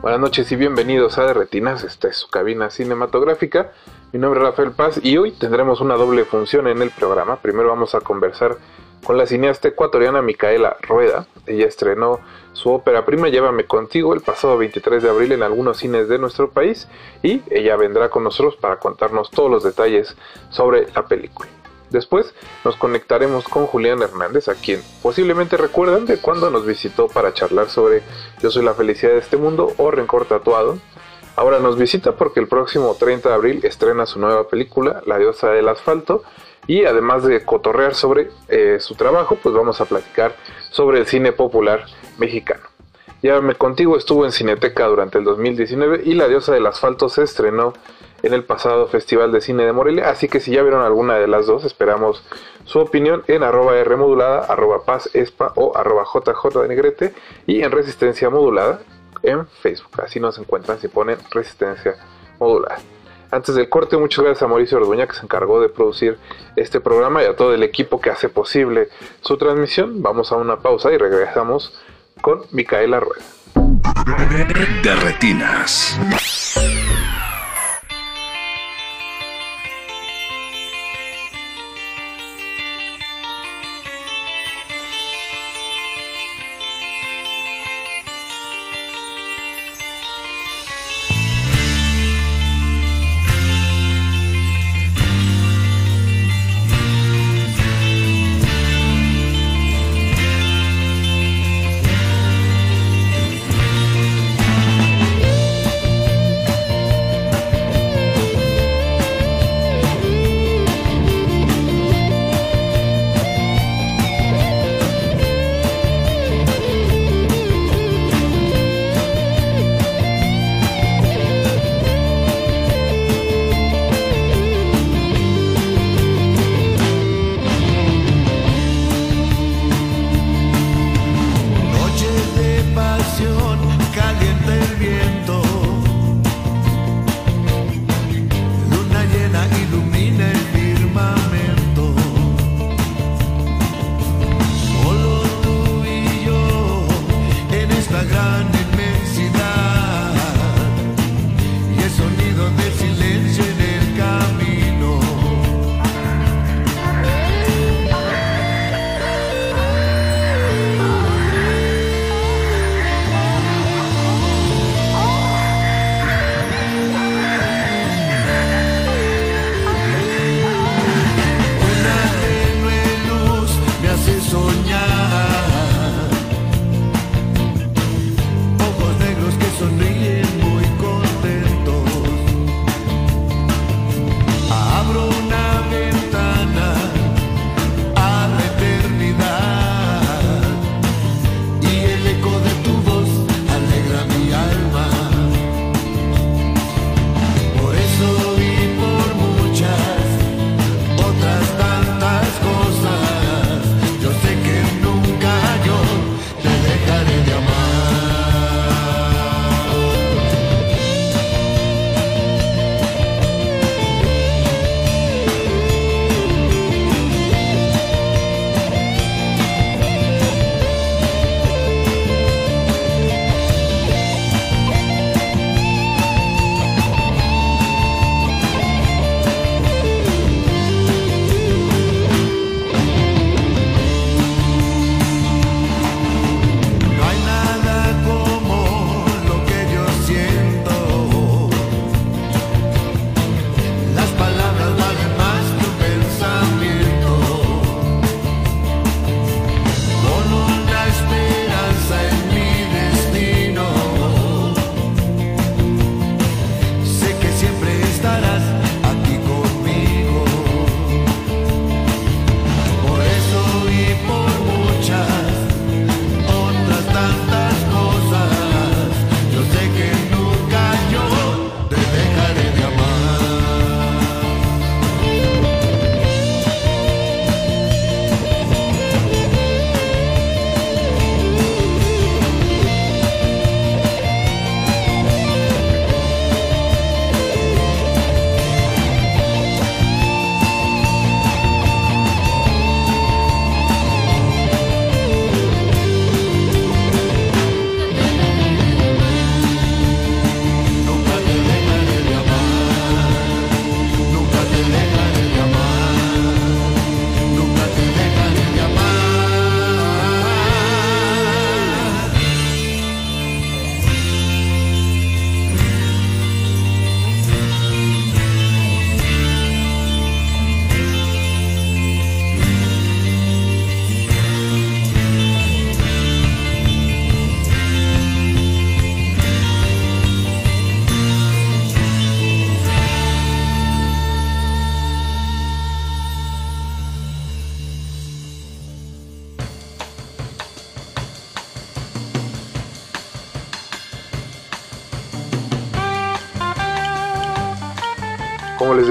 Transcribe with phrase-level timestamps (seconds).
[0.00, 3.72] Buenas noches y bienvenidos a De Retinas, esta es su cabina cinematográfica.
[4.14, 7.36] Mi nombre es Rafael Paz y hoy tendremos una doble función en el programa.
[7.36, 8.56] Primero vamos a conversar
[9.04, 11.26] con la cineasta ecuatoriana Micaela Rueda.
[11.46, 12.20] Ella estrenó
[12.54, 16.48] su ópera prima Llévame contigo el pasado 23 de abril en algunos cines de nuestro
[16.48, 16.88] país
[17.22, 20.16] y ella vendrá con nosotros para contarnos todos los detalles
[20.48, 21.59] sobre la película.
[21.90, 22.32] Después
[22.64, 27.68] nos conectaremos con Julián Hernández, a quien posiblemente recuerdan de cuando nos visitó para charlar
[27.68, 28.02] sobre
[28.40, 30.78] Yo soy la felicidad de este mundo o Rencor Tatuado.
[31.36, 35.50] Ahora nos visita porque el próximo 30 de abril estrena su nueva película, La diosa
[35.50, 36.22] del asfalto,
[36.66, 40.36] y además de cotorrear sobre eh, su trabajo, pues vamos a platicar
[40.70, 41.86] sobre el cine popular
[42.18, 42.62] mexicano.
[43.22, 47.74] Llévame contigo estuvo en Cineteca durante el 2019 y La diosa del asfalto se estrenó
[48.22, 51.26] en el pasado Festival de Cine de Morelia, así que si ya vieron alguna de
[51.26, 52.22] las dos, esperamos
[52.64, 57.14] su opinión en arroba R modulada, arroba paz espa o arroba JJ de Negrete
[57.46, 58.80] y en Resistencia Modulada
[59.22, 60.00] en Facebook.
[60.02, 61.96] Así nos encuentran si ponen Resistencia
[62.38, 62.78] Modulada.
[63.32, 66.18] Antes del corte, muchas gracias a Mauricio Orduña que se encargó de producir
[66.56, 68.88] este programa y a todo el equipo que hace posible
[69.20, 70.02] su transmisión.
[70.02, 71.80] Vamos a una pausa y regresamos
[72.20, 73.24] con Micaela Rueda.
[74.82, 75.96] De retinas.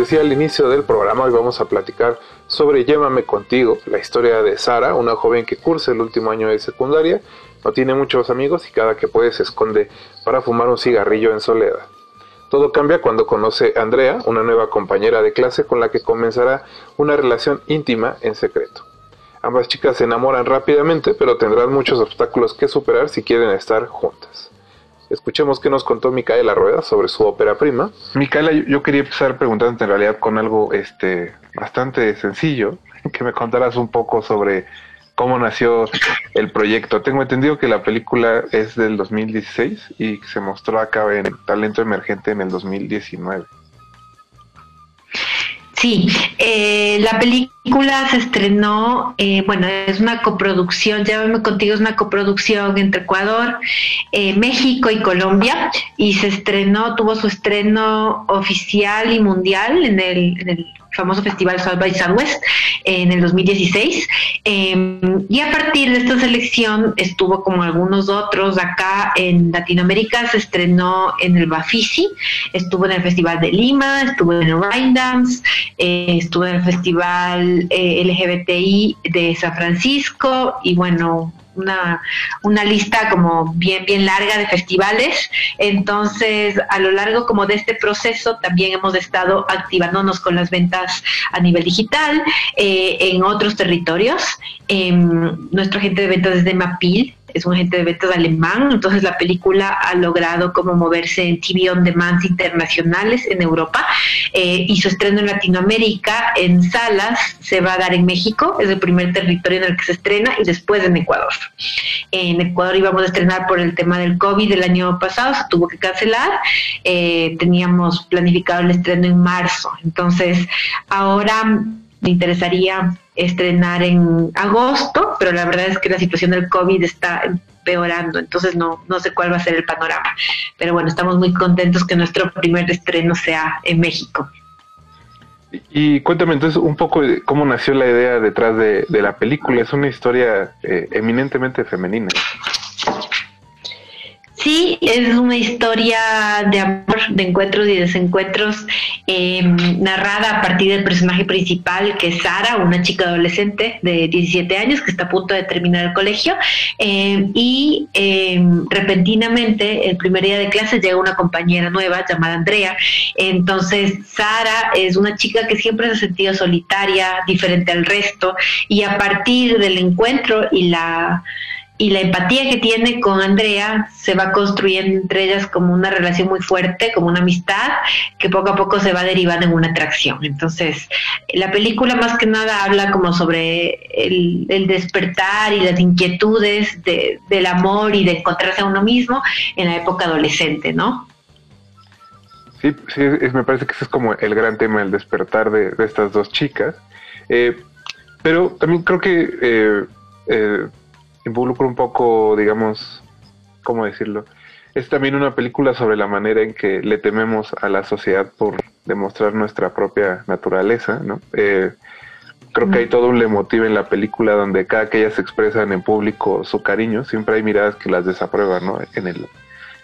[0.10, 2.18] Decía al inicio del programa, hoy vamos a platicar
[2.48, 6.58] sobre Llévame contigo, la historia de Sara, una joven que cursa el último año de
[6.58, 7.22] secundaria,
[7.64, 9.88] no tiene muchos amigos y cada que puede se esconde
[10.26, 11.86] para fumar un cigarrillo en soledad.
[12.50, 16.66] Todo cambia cuando conoce a Andrea, una nueva compañera de clase con la que comenzará
[16.98, 18.86] una relación íntima en secreto.
[19.44, 24.49] Ambas chicas se enamoran rápidamente, pero tendrán muchos obstáculos que superar si quieren estar juntas.
[25.10, 27.92] Escuchemos qué nos contó Micaela Rueda sobre su ópera prima.
[28.14, 32.78] Micaela, yo quería empezar preguntándote en realidad con algo este, bastante sencillo,
[33.14, 34.66] que me contaras un poco sobre
[35.16, 35.86] cómo nació
[36.34, 37.02] el proyecto.
[37.02, 42.32] Tengo entendido que la película es del 2016 y se mostró acá en Talento Emergente
[42.32, 43.46] en el 2019.
[45.80, 46.08] Sí,
[46.40, 52.78] eh, la película se estrenó, eh, bueno, es una coproducción, llámame contigo, es una coproducción
[52.78, 53.60] entre Ecuador,
[54.12, 60.42] eh, México y Colombia, y se estrenó, tuvo su estreno oficial y mundial en el,
[60.42, 60.66] en el
[61.00, 62.44] famoso festival South by Southwest
[62.84, 64.08] en el 2016.
[64.44, 70.38] Em, y a partir de esta selección estuvo como algunos otros acá en Latinoamérica, se
[70.38, 72.08] estrenó en el Bafisi,
[72.54, 74.90] estuvo en el Festival de Lima, estuvo en el Rhine
[75.78, 82.02] eh, estuvo en el Festival eh, LGBTI de San Francisco y bueno, una,
[82.44, 85.30] una lista como bien, bien larga de festivales.
[85.58, 91.04] Entonces, a lo largo como de este proceso, también hemos estado activándonos con las ventas
[91.32, 92.22] a nivel digital
[92.56, 94.24] eh, en otros territorios.
[94.68, 99.04] Eh, nuestro agente de ventas es de Mapil, es un agente de ventas alemán, entonces
[99.04, 103.86] la película ha logrado como moverse en TV on demand internacionales en Europa
[104.34, 108.70] eh, y su estreno en Latinoamérica en salas se va a dar en México, es
[108.70, 111.34] el primer territorio en el que se estrena y después en Ecuador.
[112.12, 115.68] En Ecuador íbamos a estrenar por el tema del COVID el año pasado, se tuvo
[115.68, 116.30] que cancelar,
[116.84, 120.48] eh, teníamos planificado el estreno en marzo, entonces
[120.90, 121.44] ahora
[122.02, 127.22] me interesaría estrenar en agosto, pero la verdad es que la situación del COVID está
[127.24, 130.16] empeorando, entonces no, no sé cuál va a ser el panorama.
[130.58, 134.30] Pero bueno, estamos muy contentos que nuestro primer estreno sea en México.
[135.72, 139.62] Y cuéntame entonces un poco cómo nació la idea detrás de, la película.
[139.62, 142.08] Es una historia eh, eminentemente femenina.
[144.42, 146.00] Sí, es una historia
[146.50, 148.66] de amor, de encuentros y desencuentros,
[149.06, 154.58] em, narrada a partir del personaje principal, que es Sara, una chica adolescente de 17
[154.58, 156.36] años que está a punto de terminar el colegio.
[156.78, 162.78] Em, y em, repentinamente, el primer día de clase, llega una compañera nueva llamada Andrea.
[163.16, 168.36] Entonces, Sara es una chica que siempre se ha sentido solitaria, diferente al resto,
[168.70, 171.24] y a partir del encuentro y la
[171.80, 176.28] y la empatía que tiene con Andrea se va construyendo entre ellas como una relación
[176.28, 177.72] muy fuerte, como una amistad,
[178.20, 180.20] que poco a poco se va derivando en una atracción.
[180.26, 180.90] Entonces,
[181.34, 187.96] la película más que nada habla como sobre el, despertar y las inquietudes del amor
[187.96, 189.24] y de encontrarse a uno mismo
[189.56, 191.08] en la época adolescente, ¿no?
[192.62, 193.02] Sí, sí
[193.34, 196.76] me parece que ese es como el gran tema, el despertar de, estas dos chicas.
[197.30, 197.58] Eh,
[198.22, 199.30] pero también creo que...
[199.42, 199.86] Eh,
[200.28, 200.68] eh,
[201.26, 203.04] involucra un poco, digamos,
[203.64, 204.26] ¿cómo decirlo?
[204.74, 208.56] Es también una película sobre la manera en que le tememos a la sociedad por
[208.86, 211.20] demostrar nuestra propia naturaleza, ¿no?
[211.34, 211.72] Eh,
[212.54, 215.82] creo que hay todo un lemotivo en la película donde cada que ellas expresan en
[215.82, 218.80] público su cariño, siempre hay miradas que las desaprueban, ¿no?
[218.94, 219.28] En el,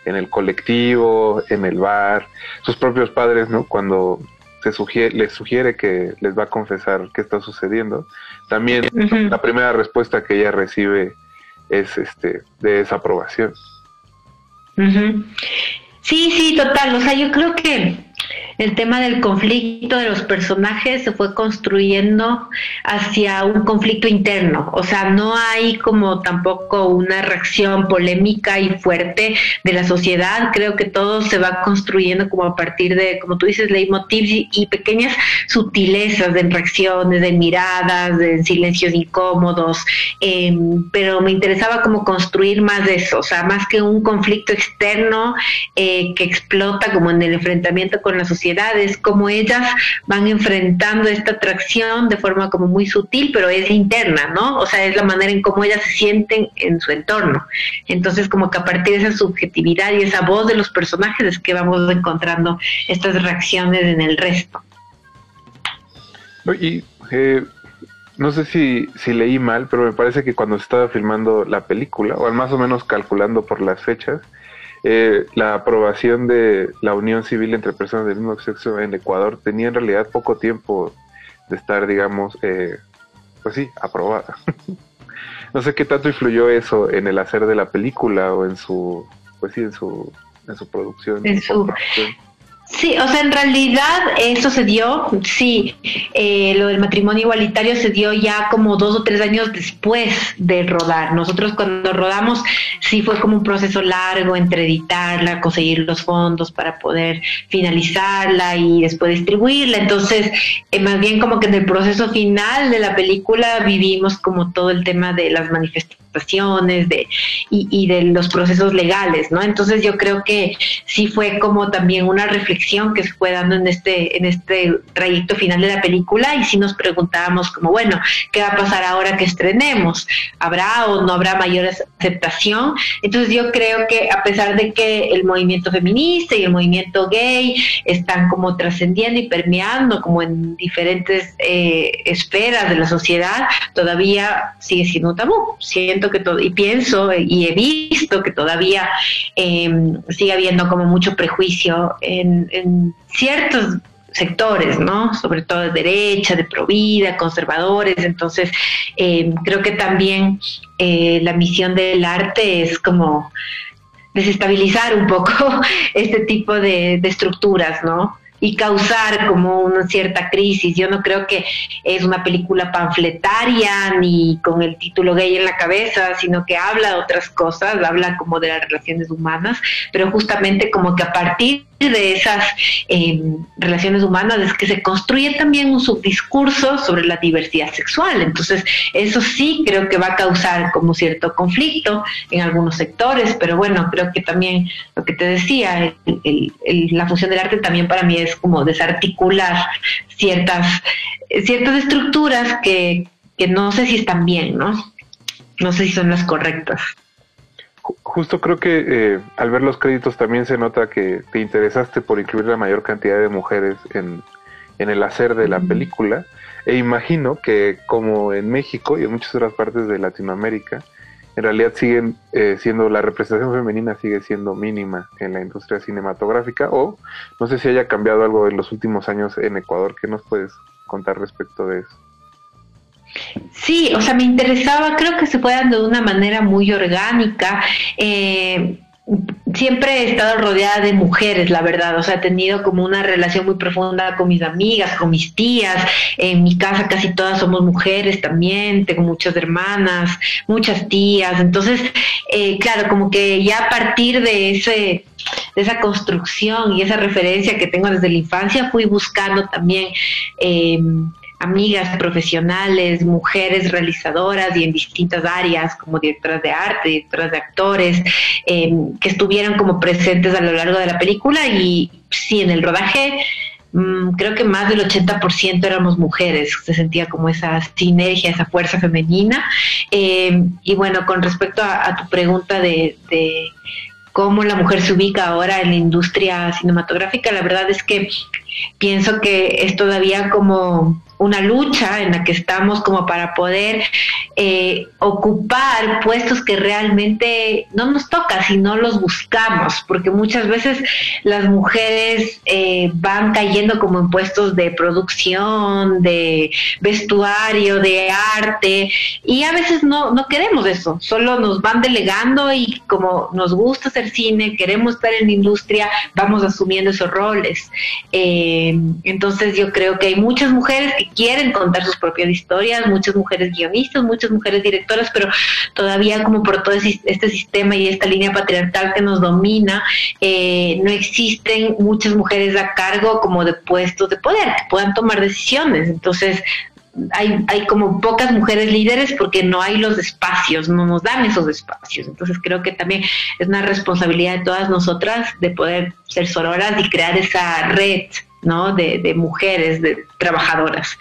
[0.05, 2.27] en el colectivo, en el bar,
[2.61, 3.65] sus propios padres, ¿no?
[3.65, 4.19] Cuando
[4.63, 8.07] se sugiere, les sugiere que les va a confesar qué está sucediendo.
[8.49, 8.85] También
[9.29, 11.15] la primera respuesta que ella recibe
[11.69, 13.53] es este de desaprobación.
[16.01, 16.95] Sí, sí, total.
[16.95, 18.04] O sea, yo creo que
[18.57, 22.49] el tema del conflicto de los personajes se fue construyendo
[22.83, 24.69] hacia un conflicto interno.
[24.73, 30.51] O sea, no hay como tampoco una reacción polémica y fuerte de la sociedad.
[30.53, 34.49] Creo que todo se va construyendo como a partir de, como tú dices, leitmotivs y,
[34.53, 35.15] y pequeñas
[35.47, 39.85] sutilezas de reacciones, de miradas, de silencios incómodos.
[40.21, 43.19] Em, pero me interesaba como construir más de eso.
[43.19, 45.35] O sea, más que un conflicto externo
[45.75, 49.61] eh, que explota como en el enfrentamiento con la sociedad, es como ellas
[50.05, 54.59] van enfrentando esta atracción de forma como muy sutil, pero es interna, ¿no?
[54.59, 57.45] O sea, es la manera en cómo ellas se sienten en su entorno.
[57.87, 61.39] Entonces, como que a partir de esa subjetividad y esa voz de los personajes es
[61.39, 64.61] que vamos encontrando estas reacciones en el resto.
[66.59, 67.43] Y eh,
[68.17, 71.61] no sé si, si leí mal, pero me parece que cuando se estaba filmando la
[71.61, 74.21] película, o más o menos calculando por las fechas,
[74.87, 79.69] eh, la aprobación de la unión civil entre personas del mismo sexo en Ecuador tenía
[79.69, 80.93] en realidad poco tiempo
[81.49, 82.77] de estar, digamos, eh,
[83.41, 84.37] pues sí, aprobada.
[85.55, 89.09] no sé qué tanto influyó eso en el hacer de la película o en su,
[89.39, 90.13] pues sí, en su,
[90.47, 91.25] en su producción.
[91.25, 91.67] En su,
[92.67, 95.75] Sí, o sea, en realidad eso se dio, sí,
[96.15, 100.63] eh, lo del matrimonio igualitario se dio ya como dos o tres años después de
[100.63, 101.13] rodar.
[101.13, 102.41] Nosotros cuando rodamos
[102.79, 108.81] sí fue como un proceso largo entre editarla, conseguir los fondos para poder finalizarla y
[108.81, 109.77] después distribuirla.
[109.77, 110.31] Entonces,
[110.71, 114.71] eh, más bien como que en el proceso final de la película vivimos como todo
[114.71, 117.07] el tema de las manifestaciones de,
[117.49, 119.41] y, y de los procesos legales, ¿no?
[119.41, 120.55] Entonces yo creo que
[120.85, 125.35] sí fue como también una reflexión que se fue dando en este, en este trayecto
[125.35, 127.99] final de la película y si nos preguntábamos como, bueno,
[128.31, 130.07] ¿qué va a pasar ahora que estrenemos?
[130.39, 132.75] ¿Habrá o no habrá mayor aceptación?
[133.01, 137.55] Entonces yo creo que a pesar de que el movimiento feminista y el movimiento gay
[137.85, 144.85] están como trascendiendo y permeando como en diferentes eh, esferas de la sociedad, todavía sigue
[144.85, 145.55] siendo un tabú.
[145.59, 148.89] Siento que todo, y pienso y he visto que todavía
[149.35, 149.69] eh,
[150.09, 153.77] sigue habiendo como mucho prejuicio en, ciertos
[154.11, 155.13] sectores, ¿no?
[155.13, 157.97] Sobre todo de derecha, de provida, conservadores.
[157.97, 158.51] Entonces,
[158.97, 160.39] eh, creo que también
[160.77, 163.31] eh, la misión del arte es como
[164.13, 165.31] desestabilizar un poco
[165.93, 168.17] este tipo de estructuras, ¿no?
[168.39, 170.75] Y causar como una cierta crisis.
[170.75, 171.45] Yo no creo que
[171.83, 176.89] es una película panfletaria ni con el título gay en la cabeza, sino que habla
[176.89, 179.59] de otras cosas, habla como de las relaciones humanas,
[179.91, 182.45] pero justamente como que a partir de esas
[182.87, 183.21] eh,
[183.57, 188.21] relaciones humanas es que se construye también un subdiscurso sobre la diversidad sexual.
[188.21, 188.63] Entonces,
[188.93, 193.89] eso sí creo que va a causar como cierto conflicto en algunos sectores, pero bueno,
[193.91, 198.24] creo que también lo que te decía, la función del arte también para mí es
[198.35, 199.55] como desarticular
[200.07, 200.81] ciertas,
[201.43, 204.73] ciertas estructuras que, que no sé si están bien, ¿no?
[205.59, 206.81] No sé si son las correctas
[208.01, 212.19] justo creo que eh, al ver los créditos también se nota que te interesaste por
[212.19, 214.23] incluir la mayor cantidad de mujeres en,
[214.79, 216.25] el hacer de la película.
[216.65, 220.83] E imagino que como en México y en muchas otras partes de Latinoamérica,
[221.35, 226.69] en realidad siguen eh, siendo, la representación femenina sigue siendo mínima en la industria cinematográfica
[226.71, 226.97] o
[227.39, 229.95] no sé si haya cambiado algo en los últimos años en Ecuador.
[229.99, 230.53] ¿Qué nos puedes
[230.87, 231.99] contar respecto de eso?
[233.51, 237.63] Sí, o sea, me interesaba, creo que se fue dando de una manera muy orgánica.
[237.97, 238.79] Eh,
[239.53, 243.45] siempre he estado rodeada de mujeres, la verdad, o sea, he tenido como una relación
[243.45, 245.75] muy profunda con mis amigas, con mis tías,
[246.17, 251.81] en mi casa casi todas somos mujeres también, tengo muchas hermanas, muchas tías, entonces,
[252.31, 255.05] eh, claro, como que ya a partir de ese
[255.55, 259.87] de esa construcción y esa referencia que tengo desde la infancia, fui buscando también
[260.37, 260.77] eh,
[261.39, 268.03] amigas profesionales, mujeres realizadoras y en distintas áreas, como directoras de arte, directoras de actores,
[268.45, 272.63] em, que estuvieron como presentes a lo largo de la película y sí, en el
[272.63, 273.19] rodaje
[273.73, 278.79] mm, creo que más del 80% éramos mujeres, se sentía como esa sinergia, esa fuerza
[278.79, 279.43] femenina.
[279.91, 283.51] Em, y bueno, con respecto a, tu pregunta de, de
[284.13, 288.07] cómo la mujer se ubica ahora en la industria cinematográfica, la verdad es que
[288.77, 293.83] pienso que es todavía como una lucha en la que estamos como para poder
[294.35, 300.83] eh, ocupar puestos que realmente no nos toca, sino los buscamos, porque muchas veces
[301.23, 308.91] las mujeres eh, van cayendo como en puestos de producción, de vestuario, de arte,
[309.23, 313.89] y a veces no, no queremos eso, solo nos van delegando y como nos gusta
[313.89, 317.71] hacer cine, queremos estar en la industria, vamos asumiendo esos roles.
[318.11, 318.44] Eh,
[319.03, 323.51] entonces yo creo que hay muchas mujeres que quieren contar sus propias historias, muchas mujeres
[323.55, 325.29] guionistas, muchas mujeres directoras, pero
[325.73, 329.83] todavía como por todo este sistema y esta línea patriarcal que nos domina,
[330.21, 335.19] eh, no existen muchas mujeres a cargo como de puestos de poder que puedan tomar
[335.21, 335.89] decisiones.
[335.89, 336.43] Entonces,
[337.11, 341.47] hay, hay como pocas mujeres líderes porque no hay los espacios, no nos dan esos
[341.47, 342.07] espacios.
[342.07, 343.03] Entonces creo que también
[343.39, 348.07] es una responsabilidad de todas nosotras de poder ser sororas y crear esa red
[348.45, 348.73] ¿no?
[348.73, 350.97] De, de mujeres, de trabajadoras.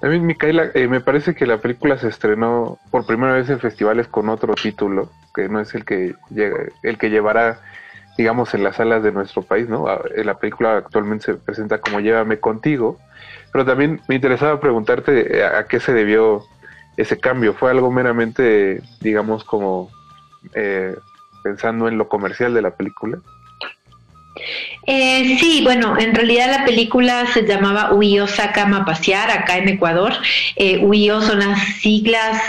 [0.00, 4.06] También, Micaela, eh, me parece que la película se estrenó por primera vez en festivales
[4.06, 7.60] con otro título, que no es el que llega, el que llevará,
[8.16, 9.86] digamos, en las salas de nuestro país, ¿no?
[10.16, 12.98] La película actualmente se presenta como Llévame contigo,
[13.52, 16.44] pero también me interesaba preguntarte eh, a, qué se debió
[16.96, 17.54] ese cambio.
[17.54, 19.90] ¿Fue algo meramente, digamos, como
[20.54, 20.94] eh,
[21.42, 23.18] pensando en lo comercial de la película.
[24.86, 30.14] Eh, sí, bueno, en realidad la película se llamaba Uyo Sakama Pasear acá en Ecuador.
[30.54, 30.78] Eh,
[31.22, 32.40] son las siglas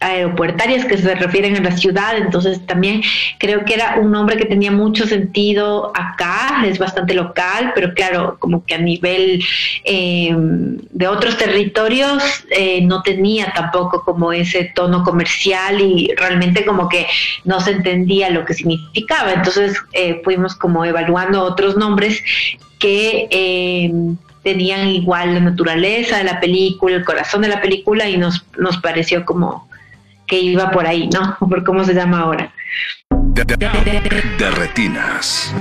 [0.00, 3.02] aeropuertarias que se refieren a la ciudad, entonces también
[3.38, 8.36] creo que era un nombre que tenía mucho sentido acá, es bastante local, pero claro,
[8.38, 9.44] como que a nivel
[9.84, 16.88] eh, de otros territorios eh, no tenía tampoco como ese tono comercial y realmente como
[16.88, 17.06] que
[17.44, 22.22] no se entendía lo que significaba, entonces eh, fuimos como evaluando otros nombres
[22.78, 28.46] que tenían igual la naturaleza de la película, el corazón de la película y nos,
[28.58, 29.69] nos pareció como
[30.30, 31.36] que iba por ahí, ¿no?
[31.40, 32.52] Por cómo se llama ahora.
[33.10, 35.52] De, de, retinas.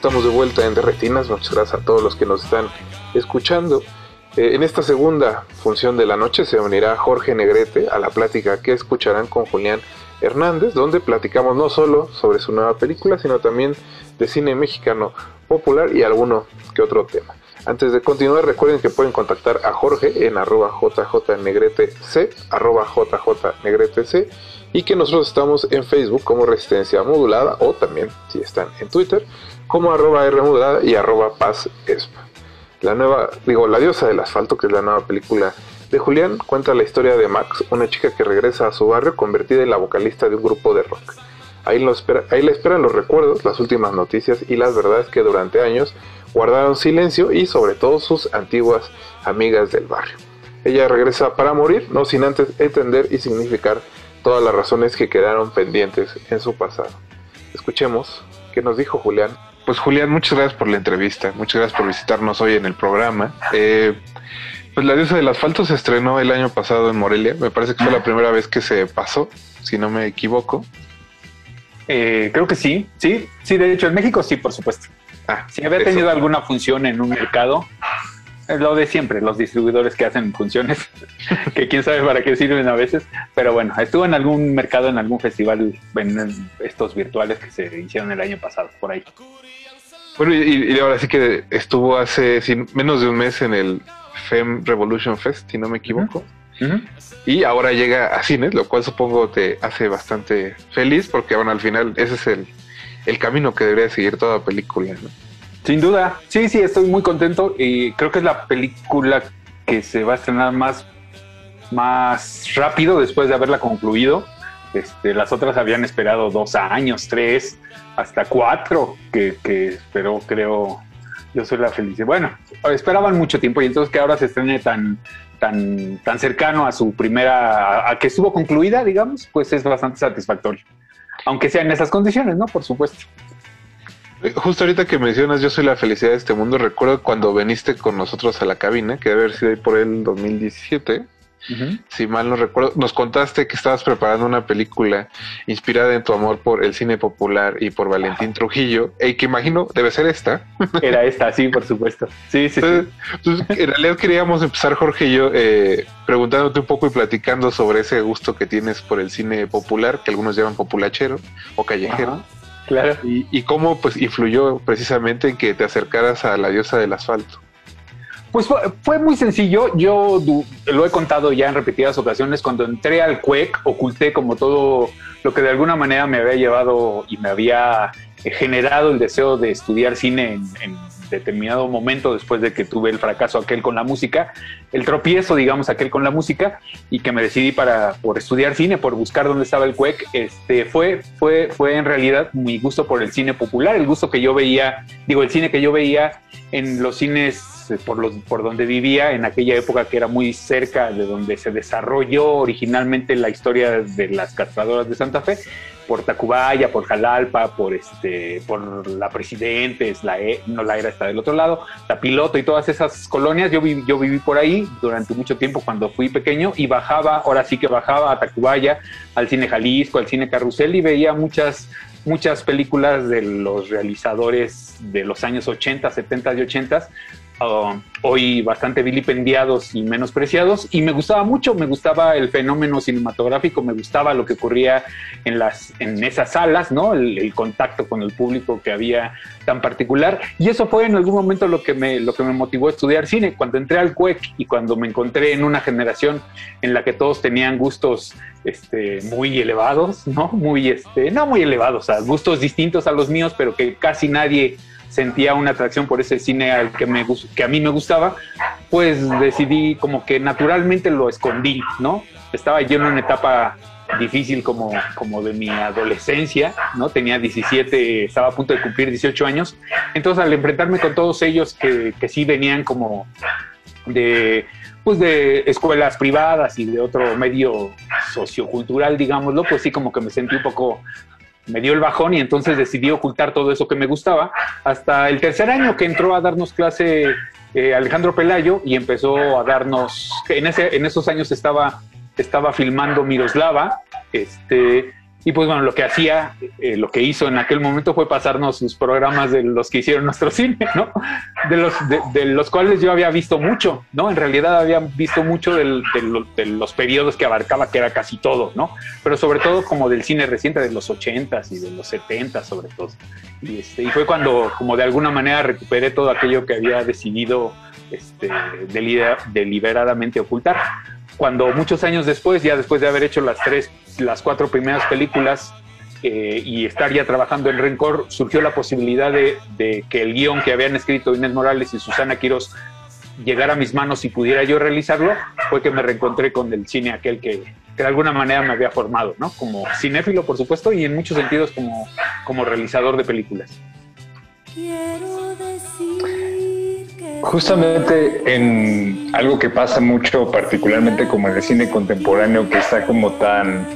[0.00, 1.28] Estamos de vuelta en Derretinas.
[1.28, 2.68] Muchas gracias a todos los que nos están
[3.12, 3.82] escuchando.
[4.34, 8.62] Eh, en esta segunda función de la noche se unirá Jorge Negrete a la plática
[8.62, 9.82] que escucharán con Julián
[10.22, 13.74] Hernández, donde platicamos no solo sobre su nueva película, sino también
[14.18, 15.12] de cine mexicano
[15.48, 17.34] popular y alguno que otro tema.
[17.66, 21.94] Antes de continuar, recuerden que pueden contactar a Jorge en arroba jjnegretec,
[23.60, 24.32] jjnegretec,
[24.72, 29.26] y que nosotros estamos en Facebook como Resistencia Modulada, o también, si están en Twitter,
[29.70, 30.26] como arroba
[30.82, 32.26] y arroba Paz Espa.
[32.80, 35.54] La nueva, digo, La diosa del asfalto, que es la nueva película
[35.92, 39.62] de Julián, cuenta la historia de Max, una chica que regresa a su barrio convertida
[39.62, 41.14] en la vocalista de un grupo de rock.
[41.64, 41.94] Ahí, lo
[42.30, 45.94] ahí le esperan los recuerdos, las últimas noticias y las verdades que durante años
[46.34, 48.90] guardaron silencio y sobre todo sus antiguas
[49.24, 50.16] amigas del barrio.
[50.64, 53.80] Ella regresa para morir, no sin antes entender y significar
[54.24, 56.90] todas las razones que quedaron pendientes en su pasado.
[57.54, 59.30] Escuchemos qué nos dijo Julián.
[59.66, 63.34] Pues Julián, muchas gracias por la entrevista, muchas gracias por visitarnos hoy en el programa.
[63.52, 63.94] Eh,
[64.74, 67.84] pues La diosa del asfalto se estrenó el año pasado en Morelia, me parece que
[67.84, 69.28] fue la primera vez que se pasó,
[69.62, 70.64] si no me equivoco.
[71.88, 74.88] Eh, creo que sí, sí, sí, de hecho en México sí, por supuesto.
[75.28, 75.90] Ah, Si había eso.
[75.90, 77.66] tenido alguna función en un mercado,
[78.58, 80.78] lo de siempre, los distribuidores que hacen funciones,
[81.54, 84.98] que quién sabe para qué sirven a veces, pero bueno, estuvo en algún mercado, en
[84.98, 89.04] algún festival, en estos virtuales que se hicieron el año pasado, por ahí.
[90.18, 93.80] Bueno, y, y ahora sí que estuvo hace sin- menos de un mes en el
[94.28, 96.24] FEM Revolution Fest, si no me equivoco.
[97.24, 101.60] Y ahora llega a cines, lo cual supongo te hace bastante feliz, porque bueno, al
[101.60, 102.46] final ese es el,
[103.06, 104.92] el camino que debería seguir toda película.
[104.92, 105.08] ¿no?
[105.64, 109.22] Sin duda, sí, sí, estoy muy contento y creo que es la película
[109.66, 110.86] que se va a estrenar más,
[111.70, 114.24] más rápido después de haberla concluido.
[114.72, 117.58] Este, las otras habían esperado dos años, tres,
[117.96, 120.80] hasta cuatro, que, que creo,
[121.34, 122.06] yo soy la felicidad.
[122.06, 122.30] Bueno,
[122.72, 124.98] esperaban mucho tiempo y entonces que ahora se estrene tan,
[125.38, 129.98] tan, tan cercano a su primera, a, a que estuvo concluida, digamos, pues es bastante
[129.98, 130.64] satisfactorio.
[131.26, 132.46] Aunque sea en esas condiciones, ¿no?
[132.46, 133.04] Por supuesto.
[134.22, 137.74] Eh, Justo ahorita que mencionas Yo soy la felicidad de este mundo, recuerdo cuando viniste
[137.76, 141.04] con nosotros a la cabina, que debe haber sido ahí por el 2017,
[141.88, 145.08] si mal no recuerdo, nos contaste que estabas preparando una película
[145.46, 149.66] inspirada en tu amor por el cine popular y por Valentín Trujillo, y que imagino
[149.74, 150.44] debe ser esta.
[150.82, 152.06] Era esta, sí, por supuesto.
[152.28, 152.66] Sí, sí, sí.
[152.66, 157.50] Entonces, entonces, en realidad queríamos empezar, Jorge y yo, eh, preguntándote un poco y platicando
[157.50, 161.18] sobre ese gusto que tienes por el cine popular, que algunos llaman populachero
[161.56, 162.24] o callejero, Ajá,
[162.70, 162.96] claro.
[163.04, 167.38] y, y cómo pues influyó precisamente en que te acercaras a la diosa del asfalto.
[168.32, 169.76] Pues fue, fue muy sencillo.
[169.76, 172.40] Yo du- lo he contado ya en repetidas ocasiones.
[172.42, 174.88] Cuando entré al CUEC, oculté como todo
[175.24, 177.90] lo que de alguna manera me había llevado y me había
[178.22, 180.78] generado el deseo de estudiar cine en, en
[181.10, 184.32] determinado momento después de que tuve el fracaso aquel con la música,
[184.72, 188.78] el tropiezo, digamos, aquel con la música y que me decidí para por estudiar cine,
[188.78, 193.02] por buscar dónde estaba el CUEC, este fue fue fue en realidad mi gusto por
[193.02, 196.20] el cine popular, el gusto que yo veía, digo, el cine que yo veía
[196.52, 200.32] en los cines eh, por los por donde vivía en aquella época que era muy
[200.32, 205.38] cerca de donde se desarrolló originalmente la historia de las castradoras de Santa Fe
[205.90, 211.08] por Tacubaya, por Jalalpa, por este, por la Presidentes, la E- no la era está
[211.08, 213.50] del otro lado, la Piloto y todas esas colonias.
[213.50, 217.42] Yo viví, yo viví por ahí durante mucho tiempo cuando fui pequeño y bajaba, ahora
[217.42, 218.78] sí que bajaba a Tacubaya,
[219.16, 221.68] al cine Jalisco, al cine Carrusel y veía muchas
[222.04, 226.88] muchas películas de los realizadores de los años 80, 70 y 80
[228.02, 233.72] hoy bastante vilipendiados y menospreciados y me gustaba mucho, me gustaba el fenómeno cinematográfico, me
[233.72, 234.84] gustaba lo que ocurría
[235.24, 236.94] en las en esas salas, ¿no?
[236.94, 241.46] El, contacto con el público que había tan particular y eso fue en algún momento
[241.48, 244.44] lo que me lo que me motivó a estudiar cine cuando entré al CUEC y
[244.46, 246.20] cuando me encontré en una generación
[246.60, 250.28] en la que todos tenían gustos este, muy elevados, ¿no?
[250.28, 254.56] Muy, este, no muy elevados, gustos distintos a los míos, pero que casi nadie
[254.90, 258.16] sentía una atracción por ese cine al que, me, que a mí me gustaba,
[258.68, 262.04] pues decidí como que naturalmente lo escondí, ¿no?
[262.32, 263.56] Estaba yo en una etapa
[263.98, 266.90] difícil como, como de mi adolescencia, ¿no?
[266.90, 269.56] Tenía 17, estaba a punto de cumplir 18 años.
[269.94, 273.06] Entonces al enfrentarme con todos ellos que, que sí venían como
[273.86, 274.46] de
[274.84, 277.70] pues de escuelas privadas y de otro medio
[278.14, 280.80] sociocultural, digámoslo, pues sí como que me sentí un poco
[281.46, 284.30] me dio el bajón y entonces decidí ocultar todo eso que me gustaba
[284.64, 287.06] hasta el tercer año que entró a darnos clase
[287.54, 291.80] eh, Alejandro Pelayo y empezó a darnos en ese en esos años estaba
[292.16, 293.80] estaba filmando Miroslava
[294.12, 294.92] este
[295.24, 298.56] y pues bueno lo que hacía eh, lo que hizo en aquel momento fue pasarnos
[298.58, 300.90] sus programas de los que hicieron nuestro cine no
[301.50, 305.22] de los de, de los cuales yo había visto mucho no en realidad había visto
[305.22, 308.70] mucho del- de, lo- de los periodos que abarcaba que era casi todo no
[309.04, 312.68] pero sobre todo como del cine reciente de los 80s y de los 70s sobre
[312.68, 312.90] todo.
[313.42, 317.54] Y, este, y fue cuando como de alguna manera recuperé todo aquello que había decidido
[317.90, 318.28] este,
[318.72, 320.56] delibera- deliberadamente ocultar.
[321.16, 325.52] Cuando muchos años después, ya después de haber hecho las tres, las cuatro primeras películas
[326.02, 330.52] eh, y estar ya trabajando en Rencor, surgió la posibilidad de, que el guion que
[330.52, 332.54] habían escrito Inés Morales y Susana Quiroz
[333.24, 335.12] llegara a mis manos y pudiera yo realizarlo,
[335.50, 339.14] fue que me reencontré con el cine aquel que, de alguna manera me había formado,
[339.18, 339.30] ¿no?
[339.36, 341.86] Como cinéfilo, por supuesto, y en muchos sentidos como,
[342.24, 343.50] como realizador de películas.
[347.22, 353.12] Justamente en algo que pasa mucho, particularmente como en el cine contemporáneo, que está como
[353.12, 353.66] tan,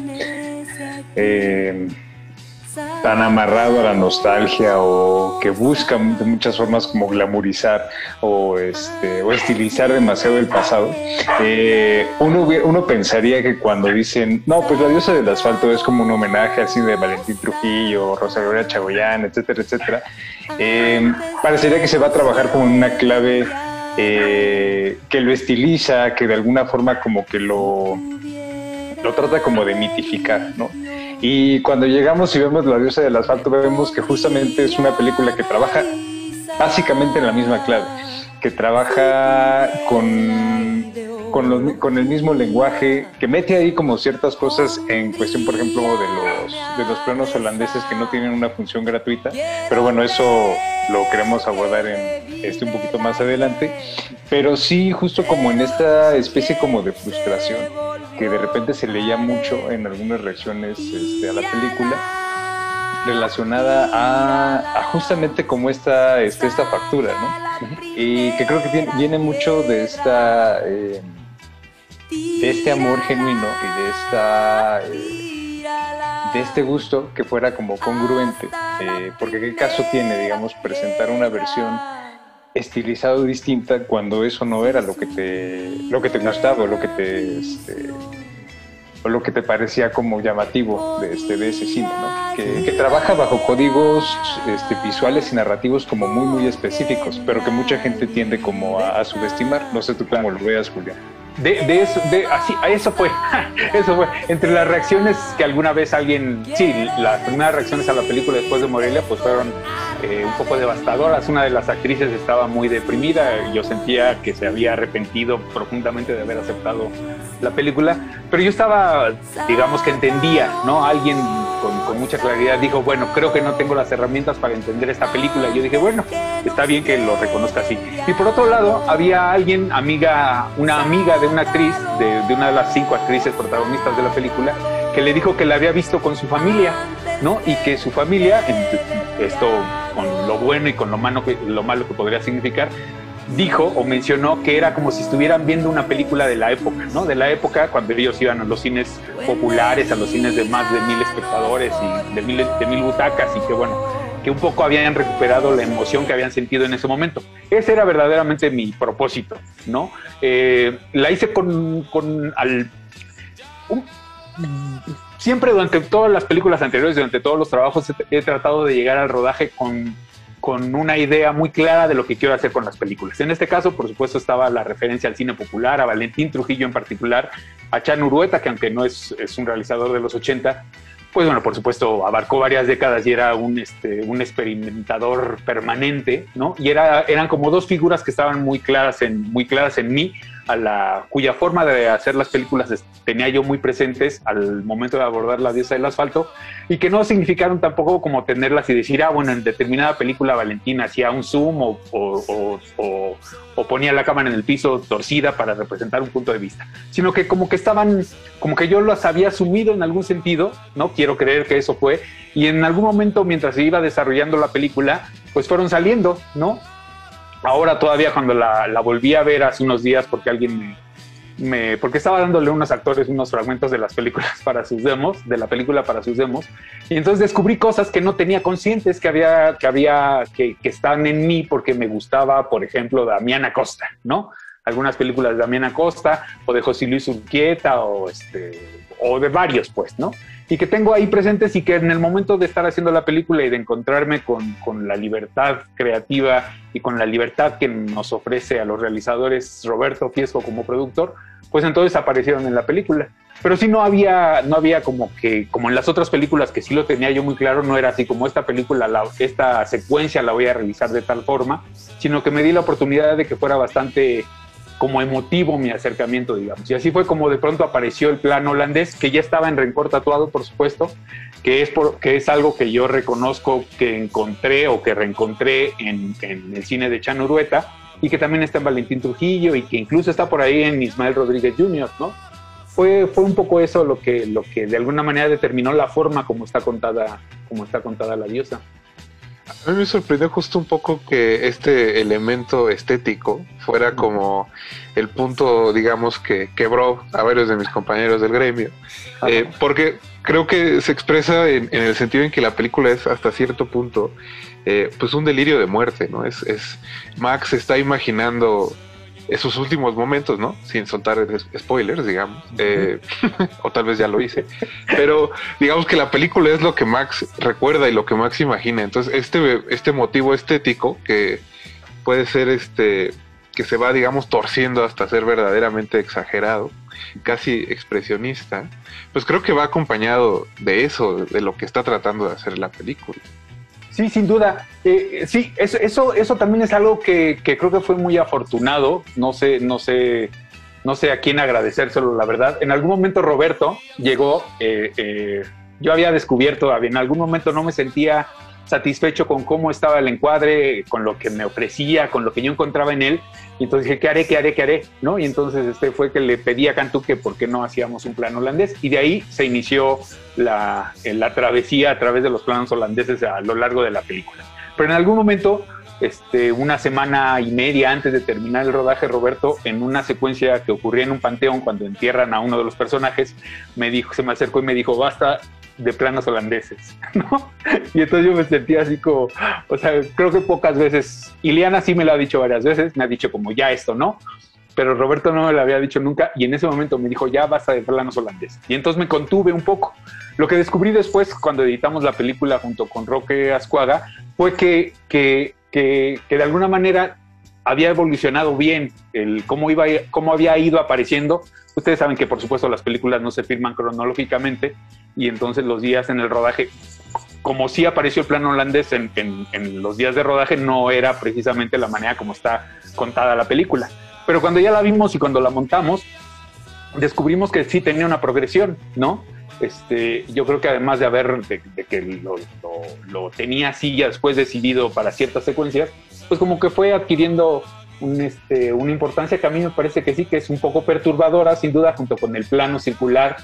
[1.17, 1.89] eh,
[3.03, 7.89] tan amarrado a la nostalgia o que busca de muchas formas como glamorizar
[8.21, 10.95] o, este, o estilizar demasiado el pasado,
[11.41, 16.05] eh, uno, uno pensaría que cuando dicen, no, pues la diosa del asfalto es como
[16.05, 20.03] un homenaje así de Valentín Trujillo, Rosa Gloria Chagoyán, etcétera, etcétera,
[20.59, 23.47] eh, parecería que se va a trabajar como una clave
[23.97, 27.99] eh, que lo estiliza, que de alguna forma como que lo
[29.15, 30.71] trata como de mitificar, ¿no?
[31.27, 35.35] Y cuando llegamos y vemos La diosa del asfalto, vemos que justamente es una película
[35.35, 35.83] que trabaja
[36.59, 37.87] básicamente en la misma clave,
[38.43, 40.93] que trabaja con,
[41.31, 45.89] con, el mismo lenguaje, que mete ahí como ciertas cosas en cuestión, por ejemplo, de
[45.89, 49.31] los, de los planos holandeses que no tienen una función gratuita,
[49.71, 50.23] pero bueno, eso
[50.91, 53.73] lo queremos abordar en este un poquito más adelante,
[54.31, 57.59] pero sí justo como en esta especie como de frustración
[58.19, 61.97] que de repente se leía mucho en algunas reacciones este, a la película
[63.07, 67.69] relacionada a, a justamente como esta, este, esta factura, ¿no?
[67.97, 71.03] Y que creo que viene, viene mucho de esta eh,
[72.11, 75.65] de este amor genuino y de esta eh,
[76.33, 78.49] de este gusto que fuera como congruente,
[78.81, 81.79] eh, porque qué caso tiene, digamos, presentar una versión
[82.55, 86.79] estilizado distinta cuando eso no era lo que te lo que te gustaba o lo
[86.79, 87.91] que te este,
[89.03, 92.37] o lo que te parecía como llamativo de este de ese cine ¿no?
[92.37, 97.51] que, que trabaja bajo códigos este, visuales y narrativos como muy muy específicos pero que
[97.51, 100.97] mucha gente tiende como a, a subestimar no sé tú cómo lo veas Julián
[101.39, 103.11] De, de eso, de, así, eso fue,
[103.75, 104.07] eso fue.
[104.29, 108.63] Entre las reacciones que alguna vez alguien, sí, las primeras reacciones a la película después
[108.63, 109.53] de Morelia, pues fueron
[110.25, 111.29] un poco devastadoras.
[111.29, 116.23] Una de las actrices estaba muy deprimida, yo sentía que se había arrepentido profundamente de
[116.23, 116.89] haber aceptado
[117.41, 117.97] la película,
[118.31, 119.13] pero yo estaba,
[119.49, 120.85] digamos que entendía, ¿no?
[120.85, 121.17] Alguien
[121.87, 125.49] con, mucha claridad dijo, bueno, creo que no tengo las herramientas para entender esta película.
[125.51, 126.05] Y yo dije, bueno,
[126.45, 127.79] está bien que lo reconozca así.
[128.07, 132.49] Y por otro lado, había alguien, amiga, una amiga de una actriz, de, de una
[132.49, 134.53] de las cinco actrices protagonistas de la película,
[134.95, 136.73] que le dijo que la había visto con su familia,
[137.23, 137.41] ¿no?
[137.47, 138.43] Y que su familia,
[139.19, 139.49] esto
[139.95, 142.69] con lo bueno y con lo malo que, lo malo que podría significar,
[143.37, 147.07] dijo o mencionó que era como si estuvieran viendo una película de la época, ¿no?
[147.07, 150.71] De la época cuando ellos iban a los cines populares, a los cines de más
[150.73, 151.73] de mil espectadores
[152.11, 153.77] y de mil, de mil butacas y que bueno,
[154.23, 157.23] que un poco habían recuperado la emoción que habían sentido en ese momento.
[157.51, 159.91] Ese era verdaderamente mi propósito, ¿no?
[160.21, 162.71] Eh, la hice con, con al,
[163.71, 163.85] un-
[165.19, 169.09] siempre durante todas las películas anteriores, durante todos los trabajos, he, tratado de llegar al
[169.09, 169.95] rodaje con,
[170.41, 173.21] con una idea muy clara de lo que quiero hacer con las películas.
[173.21, 176.73] En este caso, por supuesto, estaba la referencia al cine popular, a Valentín Trujillo en
[176.73, 177.31] particular,
[177.71, 180.65] a Chan Urueta, que aunque no es, es un realizador de los 80,
[181.15, 186.57] pues bueno, por supuesto, abarcó varias décadas y era un, este, un experimentador permanente, ¿no?
[186.59, 190.13] Y era, eran como dos figuras que estaban muy claras en, muy claras en mí,
[190.47, 195.03] a la, cuya forma de hacer las películas tenía yo muy presentes al momento de
[195.05, 196.29] abordar la diosa del asfalto
[196.69, 200.85] y que no significaron tampoco como tenerlas y decir, ah, bueno, en determinada película Valentina
[200.85, 203.17] hacía un zoom o- o- o-
[203.57, 207.13] o ponía la cámara en el piso torcida para representar un punto de vista, sino
[207.13, 208.05] que como que estaban,
[208.41, 210.93] como que yo las había asumido en algún sentido, ¿no?
[210.93, 212.03] Quiero creer que eso fue,
[212.35, 216.59] y en algún momento mientras se iba desarrollando la película, pues fueron saliendo, ¿no?
[217.45, 220.77] Ahora todavía cuando la, volví a ver hace unos días porque alguien
[221.37, 225.37] me, porque estaba dándole unos actores unos fragmentos de las películas para sus demos, de
[225.37, 226.47] la película para sus demos,
[226.89, 231.27] y entonces descubrí cosas que no tenía conscientes que había, que había, que, que en
[231.27, 234.31] mí porque me gustaba, por ejemplo, Damián Acosta, ¿no?
[234.65, 239.69] Algunas películas de Damián Acosta, o de José Luis Urquieta, o este, o de varios,
[239.69, 240.13] pues, ¿no?
[240.49, 243.43] Y que tengo ahí presentes y que en el momento de estar haciendo la película
[243.45, 248.61] y de encontrarme con, con la libertad creativa y con la libertad que nos ofrece
[248.61, 251.15] a los realizadores Roberto Fiesco como productor,
[251.51, 253.09] pues entonces aparecieron en la película.
[253.43, 256.75] Pero sí no había, no había como que, como en las otras películas que sí
[256.75, 260.33] lo tenía yo muy claro, no era así como esta película, la- esta secuencia la
[260.33, 261.63] voy a realizar de tal forma,
[261.99, 264.25] sino que me di la oportunidad de que fuera bastante
[264.85, 266.71] como emotivo mi acercamiento, digamos.
[266.71, 269.89] Y así fue como de pronto apareció el plan holandés, que ya estaba en rencor
[269.89, 270.91] tatuado, por supuesto,
[271.43, 276.15] que es, por, que es algo que yo reconozco que encontré o que reencontré en,
[276.21, 279.79] en el cine de Chan Urueta y que también está en Valentín Trujillo y que
[279.79, 282.13] incluso está por ahí en Ismael Rodríguez Jr., ¿no?
[282.75, 286.27] fue, fue un poco eso lo que, lo que de alguna manera determinó la forma
[286.27, 288.61] como está contada, como está contada la diosa.
[289.67, 294.49] A mí me sorprendió justo un poco que este elemento estético fuera como
[294.95, 298.71] el punto, digamos, que quebró a varios de mis compañeros del gremio.
[299.27, 303.07] Eh, porque creo que se expresa en, en el sentido en que la película es
[303.07, 304.13] hasta cierto punto
[304.67, 306.25] eh, pues un delirio de muerte, ¿no?
[306.25, 306.79] Es, es
[307.19, 308.75] Max está imaginando
[309.29, 310.57] esos últimos momentos, ¿no?
[310.65, 312.45] Sin soltar spoilers, digamos.
[312.59, 313.01] Eh,
[313.63, 314.45] o tal vez ya lo hice.
[314.87, 318.83] Pero digamos que la película es lo que Max recuerda y lo que Max imagina.
[318.83, 321.41] Entonces, este, este motivo estético que
[322.05, 323.13] puede ser este
[323.55, 326.71] que se va, digamos, torciendo hasta ser verdaderamente exagerado,
[327.23, 328.69] casi expresionista,
[329.13, 332.71] pues creo que va acompañado de eso, de lo que está tratando de hacer la
[332.71, 333.19] película.
[333.95, 334.67] Sí, sin duda.
[334.83, 339.05] Eh, eh, sí, eso, eso, eso también es algo que, creo que fue muy afortunado.
[339.15, 340.31] No sé, no sé,
[340.83, 342.59] no sé a quién agradecérselo, la verdad.
[342.61, 344.45] En algún momento Roberto llegó.
[344.59, 345.43] eh, eh,
[345.81, 348.27] yo había descubierto, en algún momento no me sentía
[348.65, 352.51] satisfecho con cómo estaba el encuadre, con lo que me ofrecía, con lo que yo
[352.53, 353.21] encontraba en él.
[353.59, 354.83] Y entonces dije, ¿qué haré, qué haré, qué haré?
[355.03, 355.19] ¿No?
[355.19, 358.15] Y entonces este fue que le pedí a Cantú que por qué no hacíamos un
[358.15, 358.75] plan holandés.
[358.83, 359.99] Y de ahí se inició
[360.37, 364.45] la, la travesía a través de los planos holandeses a lo largo de la película.
[364.77, 365.65] Pero en algún momento,
[366.01, 370.73] este, una semana y media antes de terminar el rodaje, Roberto, en una secuencia que
[370.73, 373.35] ocurría en un panteón cuando entierran a uno de los personajes,
[373.77, 375.41] me dijo, se me acercó y me dijo, basta
[375.79, 377.51] de planos holandeses, ¿no?
[377.93, 379.29] Y entonces yo me sentía así como,
[379.69, 383.05] o sea, creo que pocas veces, Iliana sí me lo ha dicho varias veces, me
[383.05, 384.19] ha dicho como ya esto, ¿no?
[384.75, 387.47] Pero Roberto no me lo había dicho nunca y en ese momento me dijo, ya
[387.47, 388.61] basta de planos holandeses.
[388.69, 389.95] Y entonces me contuve un poco.
[390.37, 395.55] Lo que descubrí después, cuando editamos la película junto con Roque Ascuaga, fue que, que,
[395.71, 397.17] que, de alguna manera
[397.65, 401.43] había evolucionado bien el cómo, iba, cómo había ido apareciendo.
[401.77, 404.75] Ustedes saben que, por supuesto, las películas no se firman cronológicamente
[405.17, 406.69] y entonces los días en el rodaje,
[407.43, 411.21] como sí apareció el plano holandés en, en, en los días de rodaje, no era
[411.21, 413.89] precisamente la manera como está contada la película.
[414.27, 416.03] Pero cuando ya la vimos y cuando la montamos,
[416.97, 419.25] descubrimos que sí tenía una progresión, ¿no?
[419.61, 423.97] Este, yo creo que además de haber, de, de que lo, lo, lo, tenía así
[423.97, 425.91] ya después decidido para ciertas secuencias,
[426.29, 427.63] pues como que fue adquiriendo
[428.01, 430.83] un, este, una importancia que a mí me parece que sí, que es un poco
[430.83, 433.37] perturbadora, sin duda, junto con el plano circular,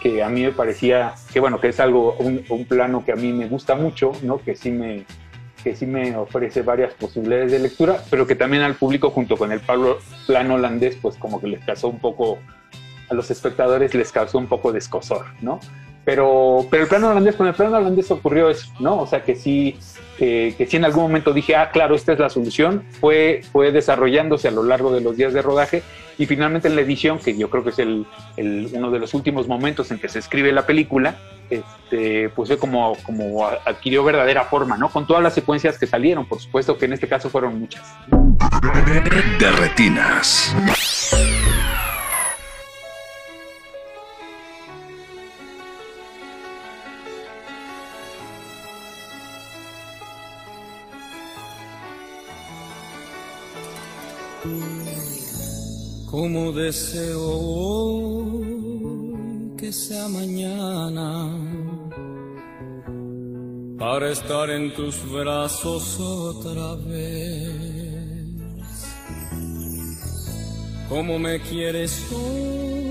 [0.00, 3.16] que a mí me parecía, que bueno, que es algo, un, un plano que a
[3.16, 4.38] mí me gusta mucho, ¿no?
[4.38, 5.04] Que sí me,
[5.66, 9.50] que sí me ofrece varias posibilidades de lectura, pero que también al público junto con
[9.50, 12.38] el plano holandés, pues como que les causó un poco,
[13.08, 15.60] a los espectadores les causó un poco de escosor, ¿no?
[16.04, 19.00] Pero, pero el plano holandés, con el plano holandés ocurrió eso, ¿no?
[19.00, 19.76] O sea que sí,
[20.16, 23.72] que, que sí en algún momento dije, ah, claro, esta es la solución, fue, fue
[23.72, 25.82] desarrollándose a lo largo de los días de rodaje
[26.18, 29.14] y finalmente en la edición, que yo creo que es el, el, uno de los
[29.14, 31.16] últimos momentos en que se escribe la película,
[31.50, 34.88] este, pues fue como, como adquirió verdadera forma, ¿no?
[34.88, 37.82] Con todas las secuencias que salieron, por supuesto que en este caso fueron muchas.
[39.38, 40.54] De retinas.
[56.36, 58.20] Como deseo
[59.56, 61.32] que sea mañana
[63.78, 68.26] para estar en tus brazos otra vez.
[70.90, 72.86] Como me quieres hoy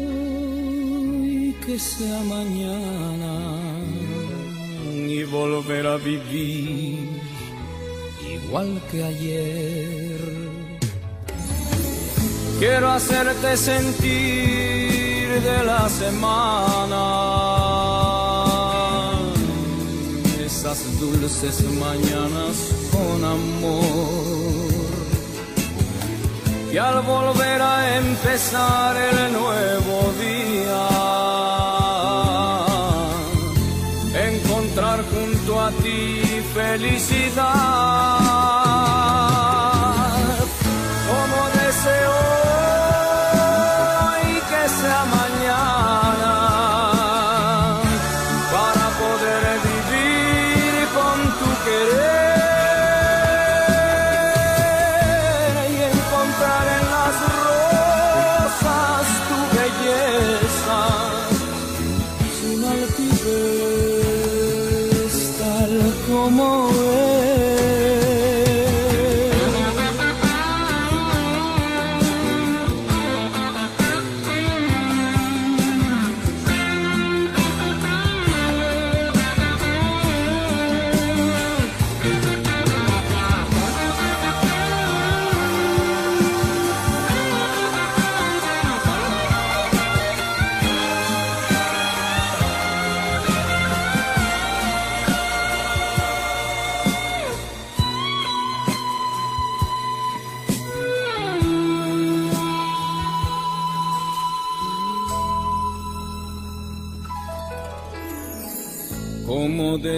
[1.68, 3.78] que sea mañana
[5.08, 7.10] y volver a vivir
[8.28, 10.45] igual que ayer.
[12.60, 17.02] Quiero hacerte sentir de la semana
[20.40, 22.56] esas dulces mañanas
[22.92, 24.56] con amor.
[26.72, 30.88] Y al volver a empezar el nuevo día,
[34.30, 36.22] encontrar junto a ti
[36.54, 38.25] felicidad.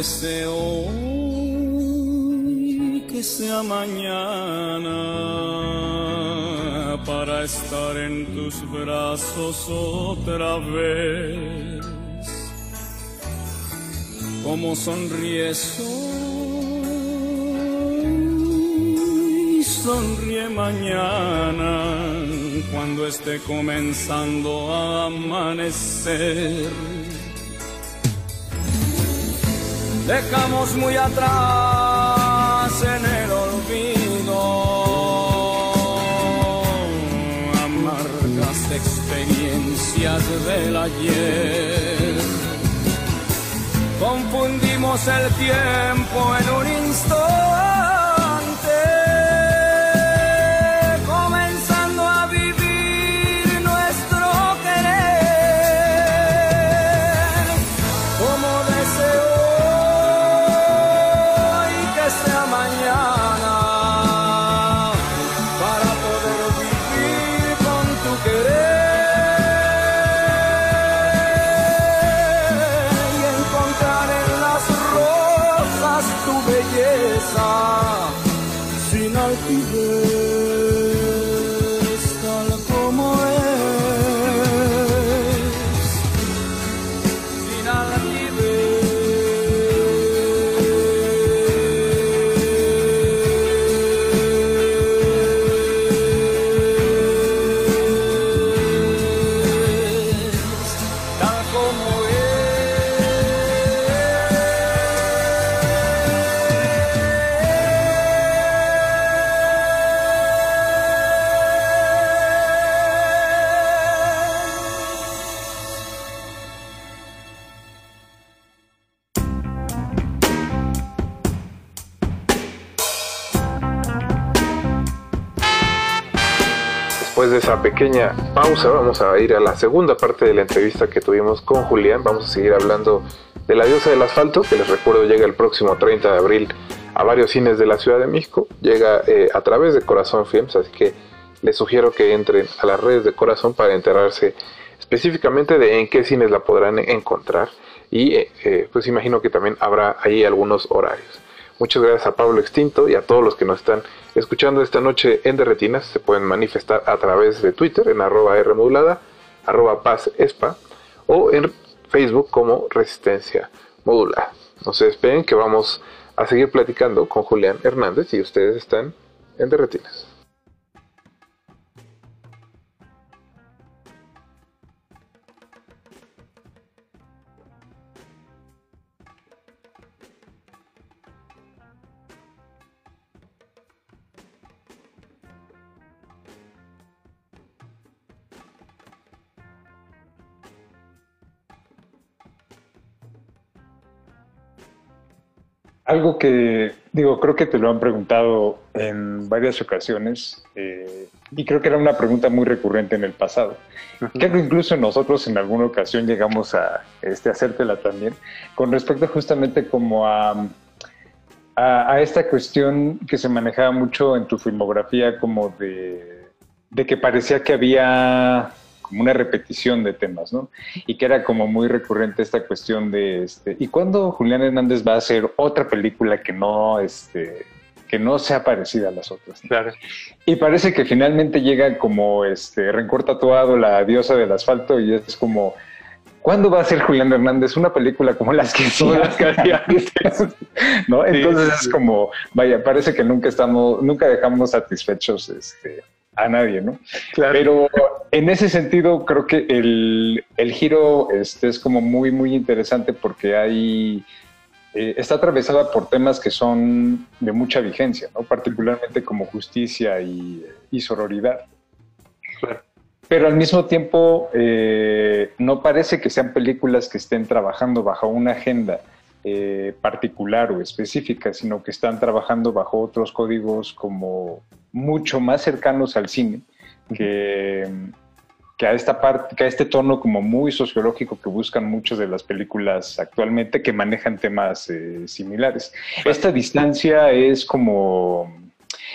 [0.07, 0.55] Deseo
[1.67, 4.95] hoy que sea mañana
[7.05, 11.85] para estar en tus brazos otra vez.
[14.45, 16.71] Como sonríes hoy,
[19.61, 21.83] sonríe mañana
[22.71, 26.96] cuando esté comenzando a amanecer.
[30.07, 34.39] Dejamos muy atrás en el olvido
[37.65, 42.15] amargas experiencias del ayer.
[43.99, 47.46] Confundimos el tiempo en un instante,
[128.33, 132.03] pausa, vamos a ir a la segunda parte de la entrevista que tuvimos con Julián.
[132.03, 133.03] Vamos a seguir hablando
[133.47, 136.47] de La Diosa del Asfalto, que les recuerdo llega el próximo 30 de abril
[136.93, 138.47] a varios cines de la Ciudad de México.
[138.61, 140.93] Llega eh, a través de Corazón Films, así que
[141.41, 144.35] les sugiero que entren a las redes de Corazón para enterarse
[144.79, 147.49] específicamente de en qué cines la podrán encontrar.
[147.89, 151.19] Y eh, eh, pues imagino que también habrá ahí algunos horarios.
[151.59, 153.81] Muchas gracias a Pablo Extinto y a todos los que nos están
[154.13, 155.85] escuchando esta noche en Derretinas.
[155.87, 159.01] Se pueden manifestar a través de Twitter en arroba Rmodulada,
[159.43, 160.55] arroba Paz Espa
[161.07, 161.51] o en
[161.89, 163.49] Facebook como Resistencia
[163.85, 164.33] Modulada.
[164.65, 165.81] No se despeguen que vamos
[166.15, 168.93] a seguir platicando con Julián Hernández y ustedes están
[169.39, 170.16] en Derretinas.
[195.87, 201.61] Algo que, digo, creo que te lo han preguntado en varias ocasiones eh, y creo
[201.61, 203.55] que era una pregunta muy recurrente en el pasado.
[204.13, 208.13] Creo que incluso nosotros en alguna ocasión llegamos a este, hacértela también,
[208.53, 210.31] con respecto justamente como a,
[211.55, 216.27] a, a esta cuestión que se manejaba mucho en tu filmografía como de,
[216.69, 218.51] de que parecía que había
[218.87, 220.49] como una repetición de temas, ¿no?
[220.85, 224.93] Y que era como muy recurrente esta cuestión de, este, ¿y cuándo Julián Hernández va
[224.93, 227.45] a hacer otra película que no, este,
[227.87, 229.43] que no sea parecida a las otras?
[229.43, 229.49] ¿no?
[229.49, 229.71] Claro.
[230.25, 235.15] Y parece que finalmente llega como este rencor tatuado, la diosa del asfalto, y es
[235.15, 235.55] como,
[236.21, 239.63] ¿cuándo va a ser Julián Hernández una película como las que todas las que hacía
[239.67, 240.27] antes?
[240.87, 241.05] ¿No?
[241.05, 245.83] Entonces es como, vaya, parece que nunca estamos, nunca dejamos satisfechos este,
[246.17, 246.79] a nadie, ¿no?
[247.15, 247.69] Pero
[248.11, 253.35] en ese sentido creo que el, el giro este, es como muy, muy interesante porque
[253.35, 254.03] hay
[254.73, 258.21] eh, está atravesada por temas que son de mucha vigencia, ¿no?
[258.21, 261.45] particularmente como justicia y, y sororidad.
[263.07, 268.33] Pero al mismo tiempo eh, no parece que sean películas que estén trabajando bajo una
[268.33, 268.81] agenda
[269.23, 275.97] eh, particular o específica, sino que están trabajando bajo otros códigos como mucho más cercanos
[275.97, 276.41] al cine
[276.93, 277.67] que,
[278.57, 282.07] que a esta parte, que a este tono como muy sociológico que buscan muchas de
[282.07, 285.73] las películas actualmente que manejan temas eh, similares.
[286.05, 288.46] Esta distancia es como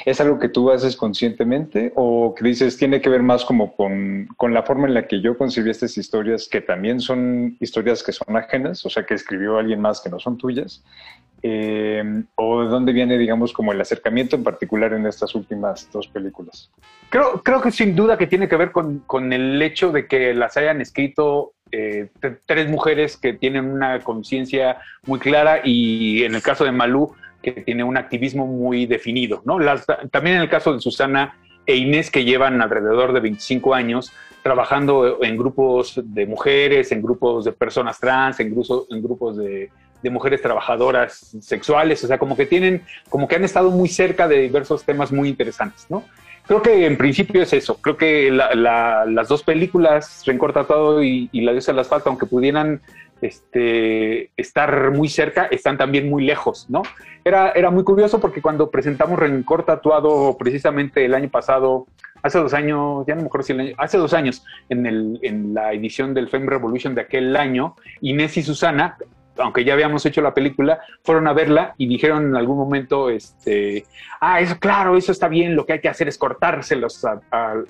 [0.05, 4.29] ¿Es algo que tú haces conscientemente o que dices tiene que ver más como con,
[4.37, 8.13] con la forma en la que yo concibí estas historias, que también son historias que
[8.13, 10.83] son ajenas, o sea, que escribió alguien más que no son tuyas?
[11.43, 16.07] Eh, ¿O de dónde viene, digamos, como el acercamiento en particular en estas últimas dos
[16.07, 16.71] películas?
[17.11, 20.35] Creo, creo que sin duda que tiene que ver con, con el hecho de que
[20.35, 22.11] las hayan escrito eh,
[22.47, 27.53] tres mujeres que tienen una conciencia muy clara y en el caso de Malú, que
[27.53, 29.43] tiene un activismo muy definido.
[29.45, 29.59] ¿no?
[29.59, 31.37] Las- también en el caso de Susana
[31.67, 34.13] e Inés, que llevan alrededor de 25 años
[34.43, 39.71] trabajando en grupos de mujeres, en grupos de personas trans, en, grupos en grupos de,
[40.03, 44.27] de mujeres trabajadoras sexuales, o sea, como que tienen, como que han estado muy cerca
[44.27, 46.03] de diversos temas muy interesantes, ¿no?
[46.45, 47.77] Creo que en principio es eso.
[47.81, 52.09] Creo que la- la- las dos películas, Rencor Tatuado y, y La diosa del asfalto,
[52.11, 52.81] aunque pudieran
[53.23, 56.83] este, estar muy cerca, están también muy lejos, ¿no?
[57.25, 61.87] Era, era muy curioso porque cuando presentamos Rencor Tatuado precisamente el año pasado,
[62.23, 65.19] hace dos años, ya no me acuerdo si el año, hace dos años, en, el,
[65.23, 68.97] en la edición del Fame Revolution de aquel año, Inés y Susana,
[69.39, 73.87] aunque ya habíamos hecho la película, fueron a verla y dijeron en algún momento, este,
[74.21, 77.19] ah, eso claro, eso está bien, lo que hay que hacer es cortárselos a,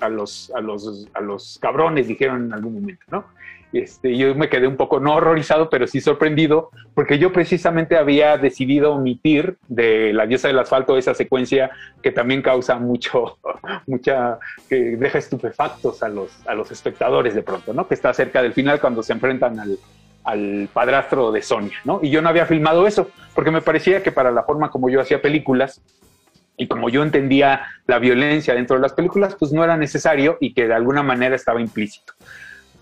[0.00, 3.26] a- los, a, los, a los cabrones, dijeron en algún momento, ¿no?
[3.72, 8.36] Este, yo me quedé un poco, no horrorizado, pero sí sorprendido, porque yo precisamente había
[8.36, 11.70] decidido omitir de La diosa del asfalto esa secuencia
[12.02, 13.38] que también causa mucho,
[13.86, 17.88] mucha, que deja estupefactos a los, a los espectadores de pronto, ¿no?
[17.88, 19.78] Que está cerca del final cuando se enfrentan al,
[20.24, 22.00] al padrastro de Sonia, ¿no?
[22.02, 25.00] Y yo no había filmado eso, porque me parecía que para la forma como yo
[25.00, 25.80] hacía películas
[26.56, 30.52] y como yo entendía la violencia dentro de las películas, pues no era necesario y
[30.52, 32.12] que de alguna manera estaba implícito.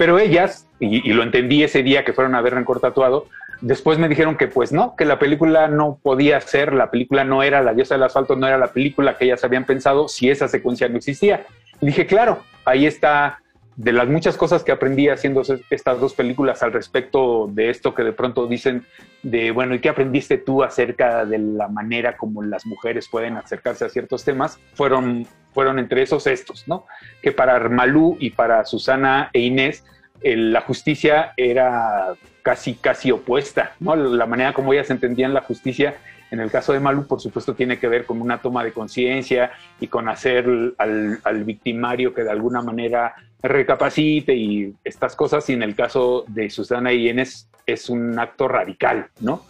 [0.00, 3.26] Pero ellas, y, lo entendí ese día que fueron a ver Rencor Tatuado,
[3.60, 7.42] después me dijeron que pues no, que la película no podía ser, la película no
[7.42, 10.48] era, La diosa del asfalto no era la película que ellas habían pensado si esa
[10.48, 11.44] secuencia no existía.
[11.82, 13.40] Dije, claro, ahí está
[13.80, 18.02] de las muchas cosas que aprendí haciendo estas dos películas al respecto de esto que
[18.02, 18.84] de pronto dicen
[19.22, 23.86] de, bueno, ¿y qué aprendiste tú acerca de la manera como las mujeres pueden acercarse
[23.86, 24.60] a ciertos temas?
[24.74, 26.84] Fueron, fueron entre esos estos, ¿no?
[27.22, 29.82] Que para Malú y para Susana e Inés,
[30.22, 32.12] la justicia era
[32.42, 33.96] casi, casi opuesta, ¿no?
[33.96, 35.94] La manera como ellas entendían la justicia
[36.30, 39.52] en el caso de Malú, por supuesto, tiene que ver con una toma de conciencia
[39.80, 45.48] y con hacer al, al victimario que de alguna manera recapacite y estas cosas.
[45.50, 49.44] Y en el caso de Susana y Inés es un acto radical, ¿no?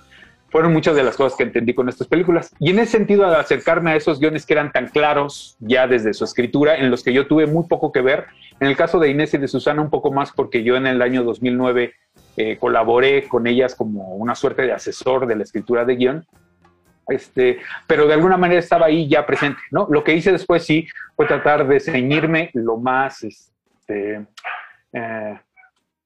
[0.50, 2.52] Fueron muchas de las cosas que entendí con estas películas.
[2.58, 6.24] Y en ese sentido, acercarme a esos guiones que eran tan claros ya desde su
[6.24, 8.26] escritura, en los que yo tuve muy poco que ver,
[8.58, 11.02] en el caso de Inés y de Susana un poco más porque yo en el
[11.02, 11.94] año 2009
[12.36, 16.26] eh, colaboré con ellas como una suerte de asesor de la escritura de guion,
[17.06, 19.86] este, pero de alguna manera estaba ahí ya presente, ¿no?
[19.90, 20.86] Lo que hice después sí
[21.16, 23.24] fue tratar de ceñirme lo más,
[23.90, 24.26] este,
[24.92, 25.40] eh,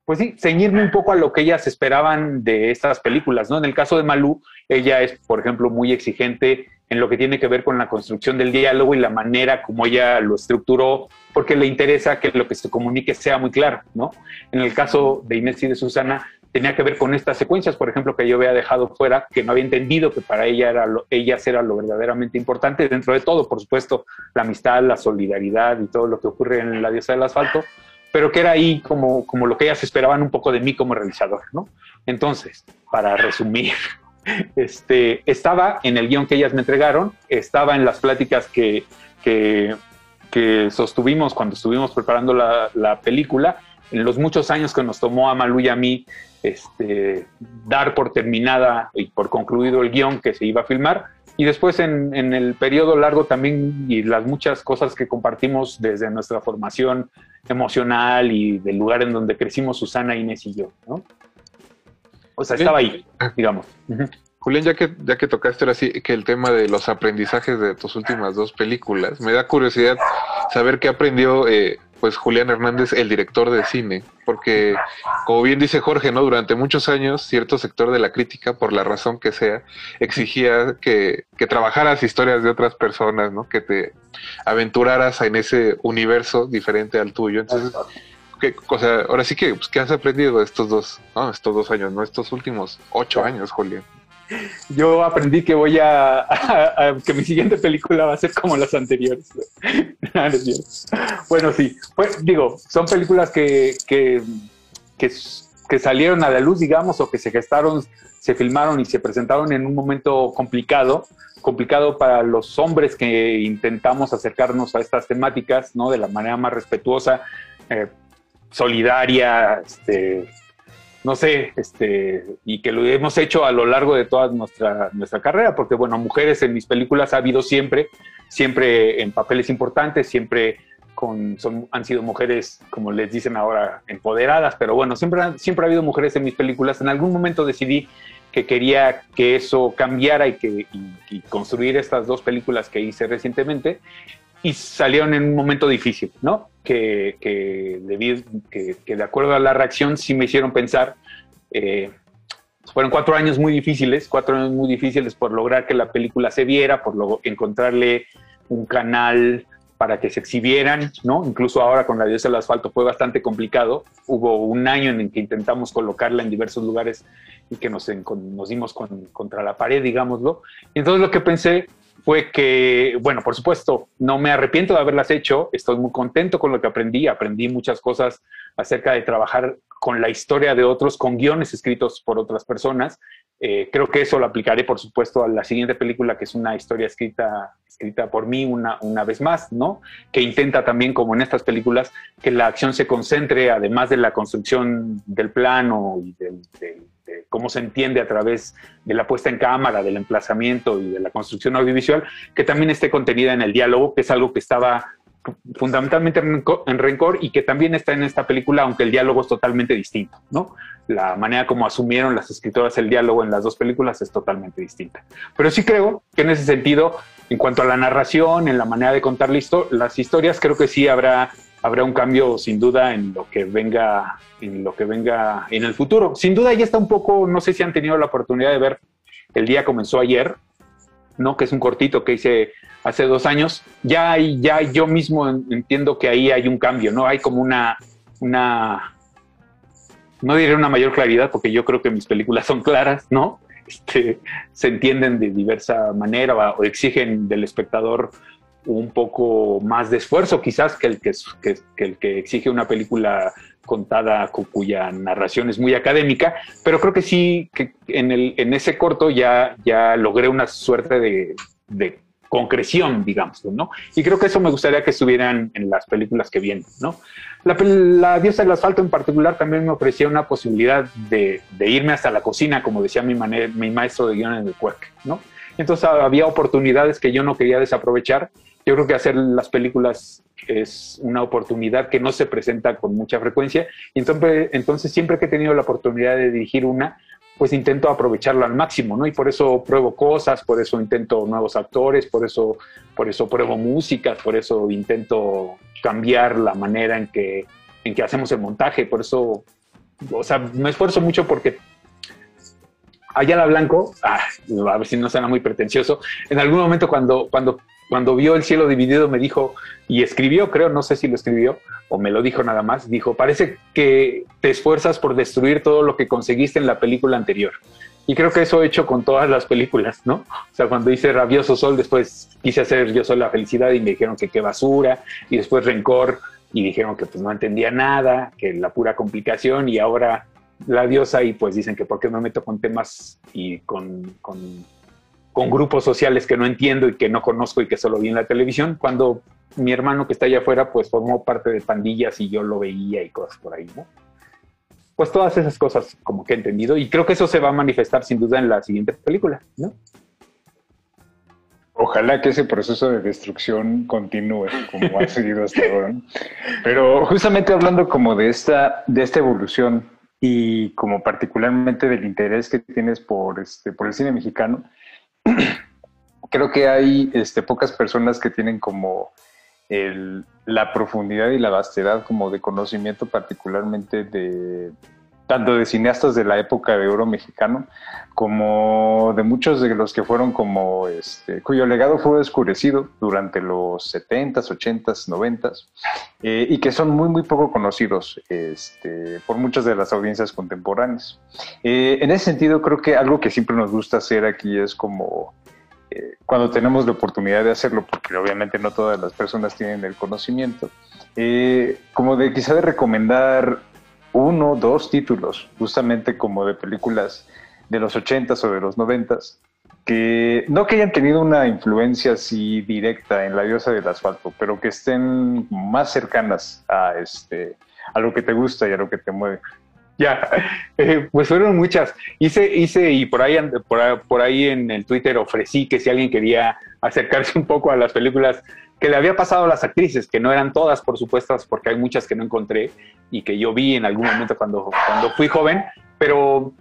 [0.04, 3.58] pues sí, ceñirme un poco a lo que ellas esperaban de estas películas, ¿no?
[3.58, 7.40] En el caso de Malú, ella es, por ejemplo, muy exigente en lo que tiene
[7.40, 11.56] que ver con la construcción del diálogo y la manera como ella lo estructuró, porque
[11.56, 14.10] le interesa que lo que se comunique sea muy claro, ¿no?
[14.52, 17.88] En el caso de Inés y de Susana, tenía que ver con estas secuencias, por
[17.88, 21.04] ejemplo, que yo había dejado fuera, que no había entendido que para ella era lo,
[21.10, 25.88] ellas era lo verdaderamente importante, dentro de todo, por supuesto, la amistad, la solidaridad y
[25.88, 27.64] todo lo que ocurre en la diosa del asfalto,
[28.12, 30.94] pero que era ahí como, como lo que ellas esperaban un poco de mí como
[30.94, 31.68] realizador, ¿no?
[32.06, 33.72] Entonces, para resumir,
[34.54, 38.84] este, estaba en el guion que ellas me entregaron, estaba en las pláticas que,
[39.24, 39.74] que,
[40.30, 43.56] que sostuvimos cuando estuvimos preparando la, la película,
[43.90, 46.06] en los muchos años que nos tomó a Malú y a mí
[46.42, 47.26] este,
[47.66, 51.06] dar por terminada y por concluido el guion que se iba a filmar.
[51.36, 56.10] Y después en, en el periodo largo también y las muchas cosas que compartimos desde
[56.10, 57.10] nuestra formación
[57.48, 61.02] emocional y del lugar en donde crecimos Susana, Inés y yo, ¿no?
[62.36, 63.04] O sea, estaba ahí,
[63.36, 63.66] digamos.
[64.40, 67.74] Julián, ya que, ya que tocaste ahora sí que el tema de los aprendizajes de
[67.74, 69.96] tus últimas dos películas, me da curiosidad
[70.52, 74.76] saber qué aprendió eh, pues Julián Hernández, el director de cine, porque
[75.24, 76.20] como bien dice Jorge, ¿no?
[76.20, 79.62] Durante muchos años cierto sector de la crítica, por la razón que sea,
[80.00, 83.48] exigía que, que trabajaras historias de otras personas, ¿no?
[83.48, 83.94] Que te
[84.44, 87.40] aventuraras en ese universo diferente al tuyo.
[87.40, 87.72] Entonces,
[88.38, 91.70] ¿qué, o sea, ahora sí que, pues, ¿qué has aprendido estos dos, no, estos dos
[91.70, 93.82] años, no estos últimos ocho años, Julián?
[94.70, 96.26] Yo aprendí que voy a,
[97.04, 99.28] que mi siguiente película va a ser como las anteriores.
[100.12, 100.62] Cierto.
[101.28, 101.76] bueno, sí.
[101.94, 104.22] Pues, digo, son películas que, que
[105.68, 107.82] que salieron a la luz, digamos, o que se gestaron,
[108.20, 111.06] se filmaron y se presentaron en un momento complicado,
[111.40, 115.90] complicado para los hombres que intentamos acercarnos a estas temáticas, ¿no?
[115.90, 117.22] De la manera más respetuosa,
[117.68, 117.86] eh,
[118.50, 120.28] solidaria, este,
[121.04, 125.20] no sé, este, y que lo hemos hecho a lo largo de toda nuestra, nuestra
[125.20, 127.88] carrera, porque bueno, mujeres en mis películas ha habido siempre,
[128.28, 130.58] siempre en papeles importantes, siempre
[130.94, 135.68] con, son, han sido mujeres, como les dicen ahora, empoderadas, pero bueno, siempre, siempre ha
[135.68, 136.80] habido mujeres en mis películas.
[136.80, 137.88] En algún momento decidí
[138.32, 143.06] que quería que eso cambiara y, que, y- y construir estas dos películas que hice
[143.06, 143.78] recientemente
[144.44, 146.48] y salieron en un momento difícil, ¿no?
[146.62, 150.94] Que, que, debido- que, que de acuerdo a la reacción sí me hicieron pensar.
[151.50, 151.90] eh,
[152.72, 156.44] fueron cuatro años muy difíciles, cuatro años muy difíciles por lograr que la película se
[156.44, 158.06] viera, por lo- encontrarle
[158.48, 161.24] un canal para que se exhibieran, ¿no?
[161.26, 163.84] Incluso ahora con La diosa del asfalto fue bastante complicado.
[164.06, 167.04] Hubo un año en el que intentamos colocarla en diversos lugares
[167.50, 170.42] y que nos, nos dimos con- contra la pared, digámoslo.
[170.74, 171.66] Entonces lo que pensé
[172.04, 176.52] fue que, bueno, por supuesto, no me arrepiento de haberlas hecho, estoy muy contento con
[176.52, 178.22] lo que aprendí, aprendí muchas cosas
[178.56, 182.98] acerca de trabajar con la historia de otros, con guiones escritos por otras personas.
[183.46, 186.56] Eh, creo que eso lo aplicaré, por supuesto, a la siguiente película, que es una
[186.56, 189.82] historia escrita, escrita por mí una, una vez más, ¿no?
[190.10, 191.92] Que intenta también, como en estas películas,
[192.22, 196.40] que la acción se concentre, además de la construcción del plano y de
[197.28, 198.54] cómo se entiende a través
[198.86, 202.88] de la puesta en cámara, del emplazamiento y de la construcción audiovisual, que también esté
[202.88, 204.93] contenida en el diálogo, que es algo que estaba
[205.56, 209.22] fundamentalmente en Rencor- en Rencor y que también está en esta película, aunque el diálogo
[209.22, 210.54] es totalmente distinto, ¿no?
[210.86, 215.02] La manera como asumieron las escritoras el diálogo en las dos películas es totalmente distinta.
[215.36, 216.98] Pero sí creo que en ese sentido,
[217.30, 220.58] en cuanto a la narración, en la manera de contar la histo- las historias, creo
[220.58, 221.30] que sí habrá,
[221.62, 225.72] habrá un cambio sin duda en lo que venga, en lo que venga en el
[225.72, 226.14] futuro.
[226.14, 228.78] Sin duda ya está un poco, no sé si han tenido la oportunidad de ver
[229.32, 230.36] El día comenzó ayer,
[231.16, 231.36] ¿no?
[231.36, 232.52] Que es un cortito que hice
[232.84, 233.62] hace dos años.
[233.82, 237.06] Ya, ya yo mismo en- entiendo que ahí hay un cambio, ¿no?
[237.06, 237.76] Hay como una,
[238.20, 238.94] una,
[240.22, 243.40] no diré una mayor claridad, porque yo creo que mis películas son claras, ¿no?
[243.66, 244.18] Este,
[244.52, 248.10] se entienden de diversa manera o exigen del espectador
[248.66, 251.12] un poco más de esfuerzo quizás que el que,
[251.42, 253.32] que- el que exige una película
[253.66, 258.52] contada cu- cuya narración es muy académica, pero creo que sí, que en, el, en
[258.54, 261.34] ese corto ya, ya logré una suerte de
[262.34, 263.70] concreción, digamos, ¿no?
[263.94, 266.96] Y creo que eso me gustaría que estuvieran en las películas que vienen, ¿no?
[267.44, 272.22] La, diosa del asfalto en particular también me ofrecía una posibilidad de, irme hasta la
[272.22, 273.14] cocina, como decía mi,
[273.70, 275.20] maestro de guion en el CUEC, ¿no?
[275.58, 278.30] Entonces había oportunidades que yo no quería desaprovechar.
[278.66, 283.20] Yo creo que hacer las películas es una oportunidad que no se presenta con mucha
[283.20, 283.68] frecuencia.
[283.94, 286.96] Y entonces, entonces siempre que he tenido la oportunidad de dirigir una,
[287.36, 289.06] pues intento aprovecharlo al máximo, ¿no?
[289.06, 292.58] Y por eso pruebo cosas, por eso intento nuevos actores, por eso,
[292.94, 297.46] por eso pruebo músicas, por eso intento cambiar la manera en que,
[297.82, 299.44] en que hacemos el montaje, por eso,
[300.12, 301.58] o sea, me esfuerzo mucho porque
[303.14, 304.20] Ayala Blanco, ah,
[304.72, 307.58] a ver si no suena muy pretencioso, en algún momento cuando, cuando,
[307.88, 309.54] cuando vio el cielo dividido me dijo,
[309.88, 311.58] y escribió, creo, no sé si lo escribió
[311.88, 315.96] o me lo dijo nada más, dijo, parece que te esfuerzas por destruir todo lo
[315.96, 317.52] que conseguiste en la película anterior.
[318.06, 320.16] Y creo que eso he hecho con todas las películas, ¿no?
[320.16, 323.90] O sea, cuando hice Rabioso Sol, después quise hacer Yo Soy la Felicidad y me
[323.90, 326.18] dijeron que qué basura, y después Rencor,
[326.52, 330.26] y dijeron que pues no entendía nada, que la pura complicación, y ahora
[330.66, 334.64] La Diosa, y pues dicen que por qué me meto con temas y con, con,
[335.32, 338.14] con grupos sociales que no entiendo y que no conozco y que solo vi en
[338.14, 339.22] la televisión, cuando
[339.56, 343.02] mi hermano que está allá afuera, pues formó parte de pandillas y yo lo veía
[343.02, 343.86] y cosas por ahí, ¿no?
[344.96, 347.52] Pues todas esas cosas como que he entendido y creo que eso se va a
[347.52, 349.74] manifestar sin duda en la siguiente película, ¿no?
[351.76, 355.92] Ojalá que ese proceso de destrucción continúe como ha seguido hasta ahora.
[355.92, 356.02] ¿no?
[356.62, 359.90] Pero justamente hablando como de esta, de esta evolución
[360.20, 364.62] y como particularmente del interés que tienes por, este, por el cine mexicano,
[366.30, 369.10] creo que hay este, pocas personas que tienen como
[369.74, 374.72] el- la profundidad y la vastedad como de conocimiento particularmente de
[375.26, 377.66] tanto de cineastas de la época de oro mexicano
[378.14, 383.90] como de muchos de los que fueron como este cuyo legado fue oscurecido durante los
[383.90, 385.66] 70s, 80s, 90s
[386.22, 391.18] eh, y que son muy muy poco conocidos este, por muchas de las audiencias contemporáneas.
[391.62, 395.32] Eh, en ese sentido creo que algo que siempre nos gusta hacer aquí es como
[396.26, 400.70] cuando tenemos la oportunidad de hacerlo, porque obviamente no todas las personas tienen el conocimiento,
[401.16, 403.58] eh, como de quizá de recomendar
[404.12, 407.26] uno, dos títulos, justamente como de películas
[407.68, 409.40] de los ochentas o de los noventas,
[409.84, 414.60] que no que hayan tenido una influencia así directa en la diosa del asfalto, pero
[414.60, 417.56] que estén más cercanas a este
[417.92, 419.40] a lo que te gusta y a lo que te mueve.
[419.96, 420.28] Ya,
[420.76, 421.94] eh, pues fueron muchas.
[422.18, 423.38] Hice, hice y por ahí,
[423.68, 427.76] por, por ahí en el Twitter ofrecí que si alguien quería acercarse un poco a
[427.76, 428.42] las películas
[428.80, 431.76] que le había pasado a las actrices, que no eran todas, por supuesto, porque hay
[431.76, 432.70] muchas que no encontré
[433.10, 435.64] y que yo vi en algún momento cuando, cuando fui joven,
[435.96, 436.52] pero,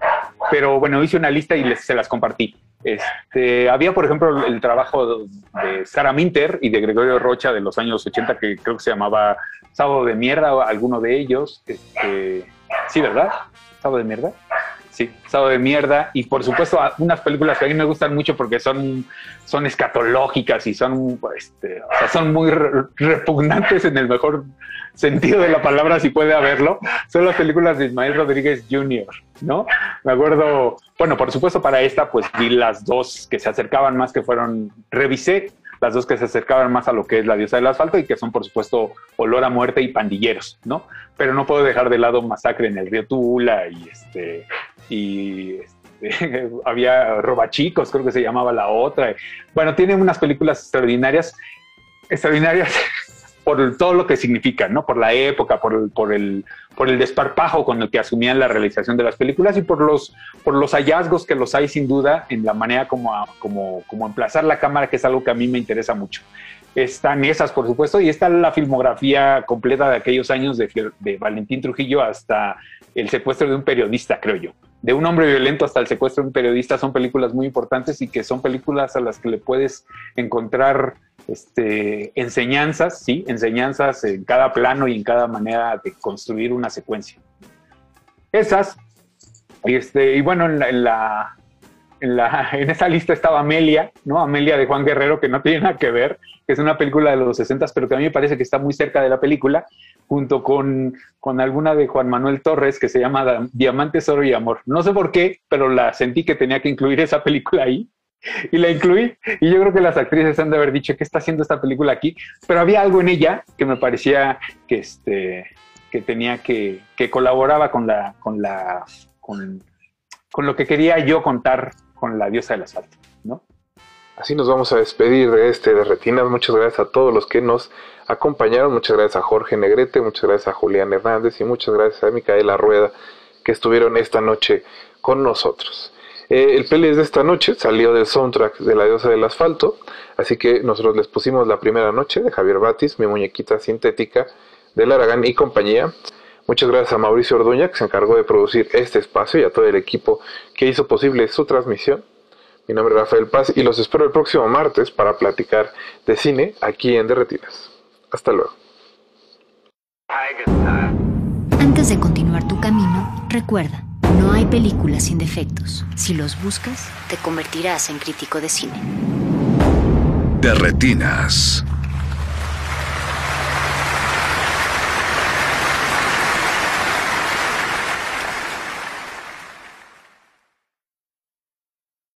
[0.52, 2.56] pero bueno, hice una lista y les, se las compartí.
[2.84, 5.26] Este, había, por ejemplo, el trabajo
[5.64, 8.92] de Sarah Minter y de Gregorio Rocha de los años 80, que creo que se
[8.92, 9.38] llamaba
[9.72, 11.64] Sábado de Mierda, alguno de ellos.
[11.66, 12.46] Este,
[12.90, 13.30] sí, ¿verdad?
[13.82, 14.32] Sábado de Mierda.
[14.90, 16.12] Sí, Sábado de Mierda.
[16.14, 19.06] Y por supuesto, unas películas que a mí me gustan mucho porque son,
[19.46, 24.46] son escatológicas y son, este, son muy re- repugnantes en el mejor
[24.94, 26.80] sentido de la palabra, si puede haberlo.
[27.08, 29.08] Son las películas de Ismael Rodríguez Jr.,
[29.42, 29.66] ¿no?
[30.04, 34.14] Me acuerdo, bueno, por supuesto para esta, pues vi las dos que se acercaban más,
[34.14, 35.52] que fueron, revisé
[35.84, 38.06] las dos que se acercaban más a lo que es la diosa del asfalto y
[38.06, 40.88] que son, por supuesto, Olor a Muerte y Pandilleros, ¿no?
[41.18, 44.48] Pero no puedo dejar de lado Masacre en el río Tula y este,
[44.88, 45.58] y
[46.02, 49.14] este, había Robachicos, creo que se llamaba la otra.
[49.54, 51.36] Bueno, tiene unas películas extraordinarias,
[52.10, 52.74] extraordinarias
[53.44, 54.86] por todo lo que significan, ¿no?
[54.86, 58.48] Por la época, por el, por el, por el desparpajo con el que asumían la
[58.48, 62.26] realización de las películas y por los, por los hallazgos que los hay sin duda
[62.30, 65.48] en la manera como, como, como emplazar la cámara, que es algo que a mí
[65.48, 66.22] me interesa mucho.
[66.76, 72.02] Están esas, por supuesto, y está la filmografía completa de aquellos años de Valentín Trujillo
[72.02, 72.58] hasta
[72.96, 74.52] el secuestro de un periodista, creo yo.
[74.82, 78.10] De un hombre violento hasta el secuestro de un periodista son películas muy importantes y
[78.10, 80.96] que son películas a las que le puedes encontrar
[81.28, 87.20] este, enseñanzas, sí, enseñanzas en cada plano y en cada manera de construir una secuencia.
[88.32, 88.78] Esas,
[89.64, 91.36] este, y bueno, en la, en la,
[92.02, 94.20] en la- en esa lista estaba Amelia, ¿no?
[94.20, 97.18] Amelia de Juan Guerrero, que no tiene nada que ver, que es una película de
[97.18, 99.66] los 60, pero que a mí me parece que está muy cerca de la película,
[100.08, 104.60] junto con, con alguna de Juan Manuel Torres, que se llama Diamantes, Oro y Amor.
[104.66, 107.88] No sé por qué, pero la sentí que tenía que incluir esa película ahí.
[108.52, 111.20] Y la incluí, y yo creo que las actrices han de haber dicho qué está
[111.20, 112.16] haciendo esta película aquí,
[112.48, 115.46] pero había algo en ella que me parecía que este
[115.92, 118.84] que tenía que, que colaboraba con la, con la,
[119.20, 119.64] con,
[120.32, 123.44] con lo que quería yo contar con la diosa del asfalto, ¿no?
[124.18, 126.26] Así nos vamos a despedir de este de Retinas.
[126.26, 127.72] Muchas gracias a todos los que nos
[128.08, 128.74] acompañaron.
[128.74, 132.58] Muchas gracias a Jorge Negrete, muchas gracias a Julián Hernández y muchas gracias a Micaela
[132.58, 132.92] Rueda
[133.44, 134.64] que estuvieron esta noche
[135.00, 135.94] con nosotros.
[136.34, 139.78] Eh, el Pelis de esta noche salió del soundtrack de La Diosa del Asfalto,
[140.18, 144.26] así que nosotros les pusimos la primera noche de Javier Batis, mi muñequita sintética
[144.74, 145.94] del Aragán y compañía.
[146.48, 149.68] Muchas gracias a Mauricio Orduña que se encargó de producir este espacio y a todo
[149.68, 150.22] el equipo
[150.56, 152.04] que hizo posible su transmisión.
[152.68, 155.72] Mi nombre es Rafael Paz y los espero el próximo martes para platicar
[156.08, 157.70] de cine aquí en Derretinas.
[158.10, 158.54] Hasta luego.
[161.60, 163.84] Antes de continuar tu camino, recuerda,
[164.20, 165.86] no hay películas sin defectos.
[165.96, 168.74] Si los buscas, te convertirás en crítico de cine.
[170.42, 171.64] De retinas.